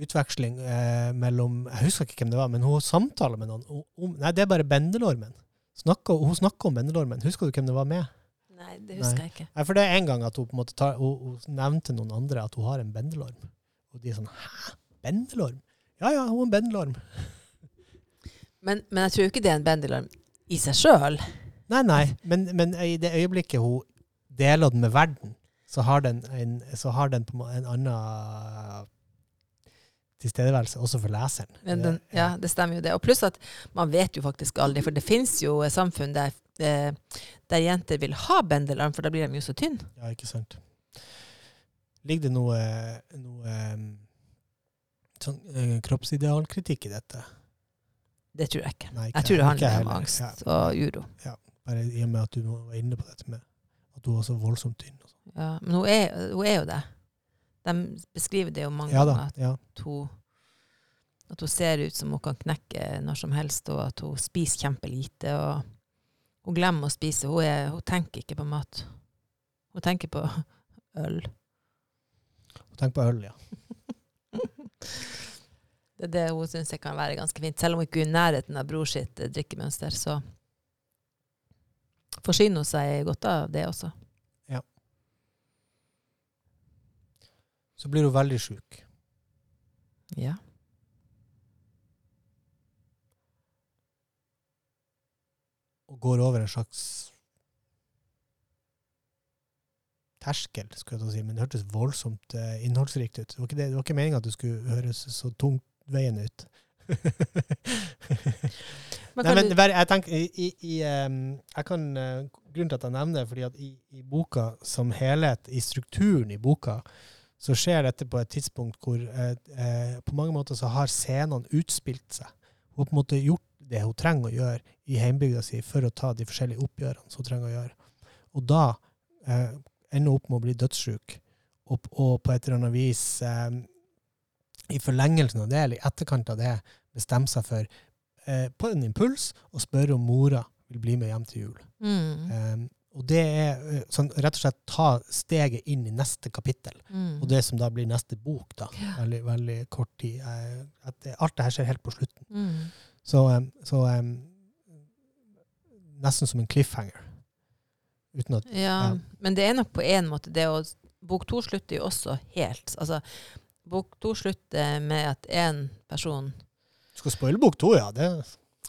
[0.04, 4.18] utveksling eh, mellom Jeg husker ikke hvem det var, men hun samtaler med noen om
[4.20, 5.32] Nei, det er bare bendelormen.
[5.78, 7.24] Snakker, hun snakker om bendelormen.
[7.24, 8.12] Husker du hvem det var med?
[8.58, 9.48] Nei, det husker jeg ikke.
[9.54, 11.94] Nei, for det er en gang at hun på en måte tar, hun, hun nevnte
[11.94, 13.50] noen andre at hun har en bendelorm.
[13.94, 14.76] Og de er sånn Hæ?
[15.06, 15.60] Bendelorm?
[16.02, 16.96] Ja ja, hun har en bendelorm.
[18.68, 20.08] Men, men jeg tror ikke det er en bendelarm
[20.52, 21.18] i seg sjøl.
[21.72, 23.84] Nei, nei, men, men i det øyeblikket hun
[24.38, 25.34] deler den med verden,
[25.68, 28.88] så har den en, så har den på en, annen
[30.24, 31.52] tilstedeværelse også for leseren.
[31.66, 32.94] Men den, ja, det stemmer jo det.
[32.96, 33.38] Og pluss at
[33.78, 36.90] man vet jo faktisk aldri, for det fins jo samfunn der, eh,
[37.52, 39.92] der jenter vil ha bendelarm, for da blir de jo så tynne.
[40.00, 40.58] Ja, ikke sant.
[42.08, 42.60] Ligger det noe,
[43.20, 43.88] noe um,
[45.22, 47.24] sånn, eh, kroppsidealkritikk i dette?
[48.38, 48.90] Det tror jeg ikke.
[48.96, 51.04] Nei, Jeg tror det handler om angst Ja, og uro.
[51.68, 53.42] bare i og med at du var inne på dette med
[53.98, 54.98] at hun var så voldsomt tynn.
[55.02, 55.34] Sånn.
[55.36, 56.82] Ja, men hun er, hun er jo det.
[57.68, 57.74] De
[58.16, 59.32] beskriver det jo mange ja ganger.
[59.32, 59.50] At, ja.
[59.84, 60.06] hun,
[61.34, 64.68] at hun ser ut som hun kan knekke når som helst, og at hun spiser
[64.68, 65.34] kjempelite.
[65.36, 65.66] og
[66.48, 67.28] Hun glemmer å spise.
[67.28, 68.86] Hun, er, hun tenker ikke på mat.
[69.74, 70.24] Hun tenker på
[71.04, 71.20] øl.
[72.62, 73.36] Hun tenker på øl, ja.
[75.98, 77.60] Det er det hun syns kan være ganske fint.
[77.60, 80.20] Selv om hun ikke er i nærheten av bror sitt eh, drikkemønster, så
[82.26, 83.90] forsyner hun seg godt av det også.
[84.52, 84.62] Ja.
[87.78, 88.84] Så blir hun veldig sjuk.
[90.18, 90.38] Ja.
[95.88, 96.82] og går over en slags
[100.22, 103.32] terskel, skulle jeg si, men det hørtes voldsomt eh, innholdsrikt ut.
[103.32, 105.32] Det var ikke, det, det var ikke meninga at det skulle høres så
[105.88, 106.48] tungtveiende ut.
[109.18, 113.20] Nei, men jeg tenker, i, i, i, jeg kan, eh, Grunnen til at jeg nevner
[113.20, 116.80] det, fordi at i, i boka som helhet, i strukturen i boka,
[117.38, 121.50] så skjer dette på et tidspunkt hvor eh, eh, på mange måter så har scenene
[121.54, 122.30] utspilt seg.
[122.74, 125.86] Hun har på en måte gjort det hun trenger å gjøre i heimbygda si for
[125.86, 127.74] å ta de forskjellige oppgjørene som hun trenger å gjøre.
[128.38, 128.66] Og da
[129.28, 129.50] eh,
[129.92, 131.18] ender hun opp med å bli dødssjuk
[131.74, 133.50] og, og på et eller annet vis eh,
[134.74, 136.56] i forlengelsen av det, eller i etterkant av det,
[136.98, 137.68] bestemme seg for
[138.28, 141.62] eh, på en impuls å spørre om mora vil bli med hjem til jul.
[141.80, 142.66] mm, Um,
[142.98, 147.20] og det er eh, sånn, rett og slett ta steget inn i neste kapittel, mm.
[147.22, 148.68] og det som da blir neste bok, da.
[148.82, 148.96] Ja.
[149.04, 150.24] Veldig, veldig kort tid.
[150.26, 150.64] Eh,
[151.06, 152.26] det, alt det her skjer helt på slutten.
[152.34, 152.72] Mm.
[153.08, 154.10] Så, um, så um,
[156.02, 156.98] nesten som en cliffhanger.
[158.18, 158.98] At Ja, Ja.
[159.20, 160.64] men det er nok på en måte det å
[161.08, 162.74] Bok to slutter jo også helt.
[162.82, 162.98] Altså,
[163.70, 166.32] bok to slutter med at én person
[166.94, 167.92] Du skal spoile bok to, ja.
[167.92, 168.08] Det,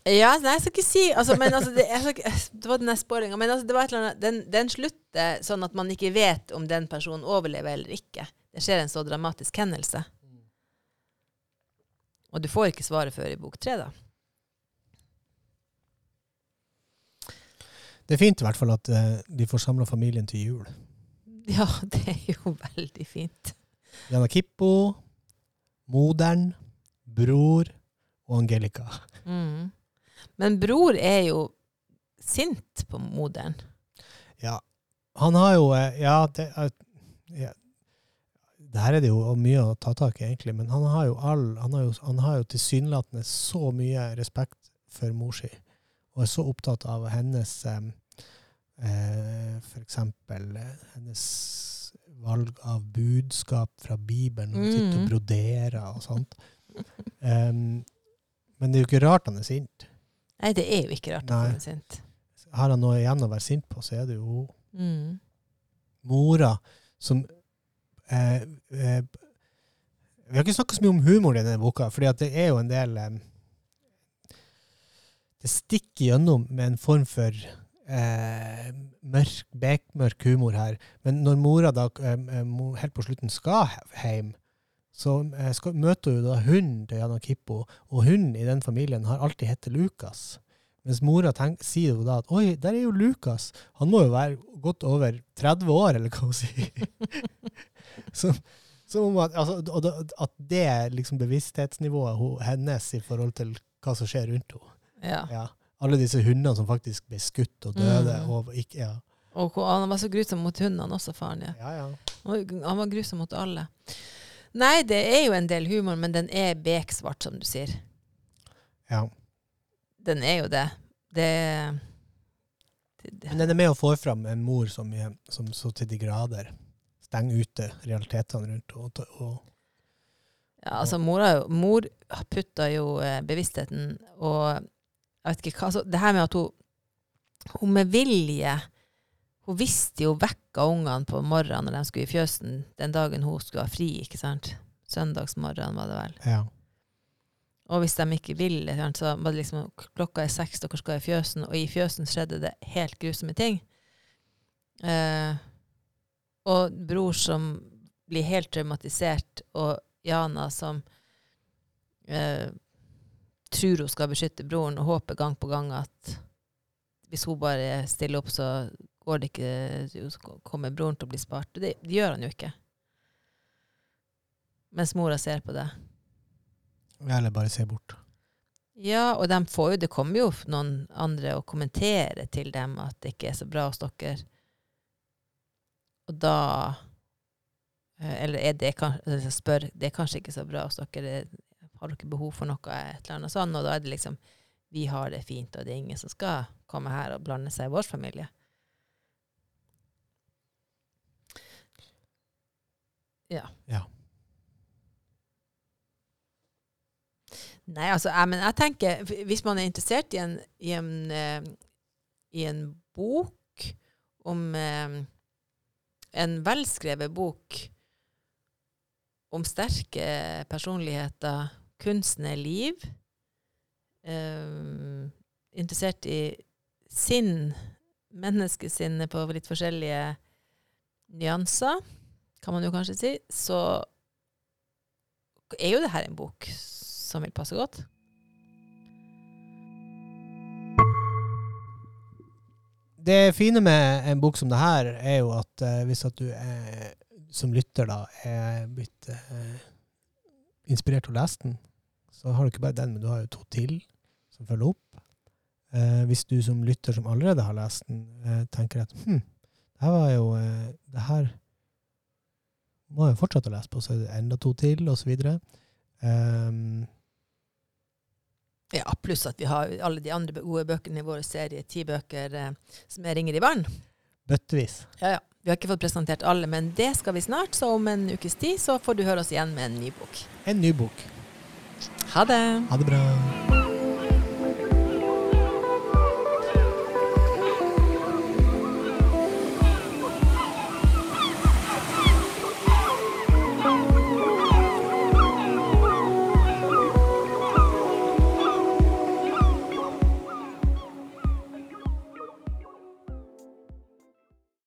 [0.09, 3.37] Ja, nei, jeg skal ikke si altså, men, altså, det, ikke- det var den spoilinga.
[3.37, 6.53] Men altså, det var et eller annet, den, den slutter sånn at man ikke vet
[6.57, 8.25] om den personen overlever eller ikke.
[8.55, 10.05] Det skjer en så dramatisk hendelse.
[12.33, 13.91] Og du får ikke svaret før i bok tre, da.
[18.09, 20.69] det er fint i hvert fall at eh, de får samla familien til jul.
[21.49, 23.53] Ja, det er jo veldig fint.
[24.09, 24.95] Jana Kippo,
[25.93, 26.53] moderen,
[27.05, 27.69] bror
[28.29, 28.87] og Angelica.
[29.25, 29.71] Mm.
[30.41, 31.49] Men bror er jo
[32.23, 33.57] sint på moderen.
[34.43, 34.59] Ja.
[35.19, 36.71] Han har jo eh, Ja, det er
[37.35, 37.53] ja.
[38.69, 41.45] Der er det jo mye å ta tak i, egentlig, men han har jo all
[41.63, 45.49] Han har jo, han har jo tilsynelatende så mye respekt for mor si,
[46.15, 47.81] og er så opptatt av hennes eh,
[48.85, 51.25] eh, For eksempel eh, hennes
[52.25, 55.09] valg av budskap fra Bibelen, når hun sitter og Mm.
[55.09, 56.35] broderer og sånt.
[57.23, 57.85] Um,
[58.61, 59.87] men det er jo ikke rart han er sint.
[60.43, 61.47] Nei, det er jo ikke rart at Nei.
[61.47, 62.01] han er sint.
[62.53, 65.19] Har han noe igjen å være sint på, så er det jo Mm.
[66.05, 66.59] mora
[66.99, 67.25] som
[68.11, 68.43] eh,
[68.73, 69.03] eh,
[70.31, 72.59] Vi har ikke snakka så mye om humor i denne boka, for det er jo
[72.59, 73.11] en del eh,
[75.43, 77.31] Det stikker gjennom med en form for
[77.89, 78.69] eh,
[79.03, 80.77] mørk, bekmørk humor her.
[81.07, 82.45] Men når mora da eh,
[82.83, 83.73] helt på slutten skal
[84.03, 84.35] hjem,
[84.99, 89.07] så eh, skal, møter hun da hunden til Jana Kippo, og hunden i den familien
[89.09, 90.39] har alltid hett Lukas.
[90.87, 93.51] Mens mora tenker, sier jo da at oi, der er jo Lukas.
[93.83, 96.73] Han må jo være godt over 30 år, eller hva hun sier.
[98.19, 98.33] så,
[98.89, 99.61] som om at, altså,
[100.17, 103.53] at det er liksom bevissthetsnivået hennes i forhold til
[103.85, 104.75] hva som skjer rundt henne.
[105.05, 105.21] Ja.
[105.31, 105.45] Ja.
[105.81, 108.17] Alle disse hundene som faktisk ble skutt og døde.
[108.25, 108.31] Mm.
[108.35, 108.95] Og ikke, ja.
[109.39, 111.45] Og han var så grusom mot hundene også, faren.
[111.59, 111.75] Ja.
[111.77, 111.89] Ja.
[112.25, 113.69] Han var- grusom mot alle.
[114.59, 117.69] Nei, det er jo en del humor, men den er beksvart, som du sier.
[118.91, 119.09] ja.
[120.09, 120.71] Den er jo det.
[121.13, 121.25] Det,
[123.03, 125.71] det, det Men den er med og får fram en mor som, er- som så
[125.75, 126.49] til de grader
[127.05, 128.73] stenger ute realitetene rundt.
[128.77, 129.39] Og, og,
[130.65, 131.85] Ja, altså mor, mor
[132.31, 134.65] putta jo eh, bevisstheten og
[135.29, 136.51] jeg vet ikke hva, altså det her med at hun,
[137.61, 138.59] hun med vilje
[139.49, 143.41] Hun visste jo vekka ungene på morgenen når de skulle i fjøsen den dagen hun
[143.41, 144.51] skulle ha fri, ikke sant?
[144.89, 146.17] Søndagsmorgen var det vel.
[146.27, 146.43] ja.
[147.69, 151.05] Og hvis de ikke ville, så var det liksom klokka er seks, dere skal i
[151.05, 153.59] fjøsen, og i fjøsen skjedde det helt grusomme ting.
[154.81, 155.37] Eh,
[156.49, 157.51] og bror som
[158.09, 159.77] blir helt traumatisert, og
[160.07, 160.81] Jana som
[162.09, 162.49] eh,
[163.51, 166.15] tror hun skal beskytte broren, og håper gang på gang at
[167.09, 168.69] hvis hun bare stiller opp, så
[169.07, 171.49] går det ikke, så kommer broren til å bli spart.
[171.57, 172.51] Det, det gjør han jo ikke.
[174.77, 175.65] Mens mora ser på det.
[177.09, 177.95] Eller bare ser bort.
[178.79, 182.95] Ja, og de får jo, det kommer jo noen andre og kommenterer til dem at
[183.03, 184.19] det ikke er så bra hos dere.
[186.09, 186.35] Og da
[188.01, 189.01] eh, Eller er det kan-
[189.33, 191.25] spør det er kanskje ikke så bra hos dere.
[191.79, 192.59] Har dere behov for noe?
[192.93, 194.19] Et eller annet sånn, Og da er det liksom
[194.75, 197.71] Vi har det fint, og det er ingen som skal komme her og blande seg
[197.71, 198.29] i vår familie.
[203.33, 203.49] Ja.
[203.69, 203.87] Ja.
[207.69, 211.49] Nei, altså, jeg, men jeg tenker, hvis man er interessert i en, i en, uh,
[212.33, 212.63] i en
[212.97, 213.69] bok
[214.29, 215.01] om uh,
[216.19, 217.59] En velskrevet bok
[219.37, 220.07] om sterke
[220.49, 221.51] personligheter,
[221.83, 222.83] kunstnerliv
[224.05, 225.09] eh,
[225.59, 226.37] Interessert i
[226.93, 227.53] sinn,
[228.15, 230.03] menneskesinnet på litt forskjellige
[231.19, 231.81] nyanser,
[232.45, 233.61] kan man jo kanskje si, så
[235.59, 237.81] er jo det her en bok som vil passe godt.
[243.09, 246.29] Det fine med en bok som det her, er jo at eh, hvis at du
[246.29, 246.93] er,
[247.33, 249.57] som lytter da, er blitt eh,
[250.69, 251.57] inspirert til å lese den,
[252.19, 253.79] så har du ikke bare den, men du har jo to til
[254.35, 255.03] som følger opp.
[255.77, 259.85] Eh, hvis du som lytter som allerede har lest den, eh, tenker at hm, det
[259.85, 261.27] her var jo eh, Det her
[262.97, 265.35] må jeg fortsette å lese på, så er det enda to til, videre.
[266.01, 266.87] Um,
[268.73, 272.35] Ja, pluss at vi har alle de andre gode bøkene i vår serie, ti bøker
[272.37, 272.51] eh,
[272.89, 273.65] som er ringer i vann.
[274.29, 274.87] bøttevis.
[275.01, 275.21] Ja, ja.
[275.43, 278.35] Vi har ikke fått presentert alle, men det skal vi snart, så om en ukes
[278.37, 280.25] tid så får du høre oss igjen med en ny bok.
[280.51, 281.05] En ny bok.
[282.15, 282.63] Ha det!
[282.71, 283.58] Ha det bra.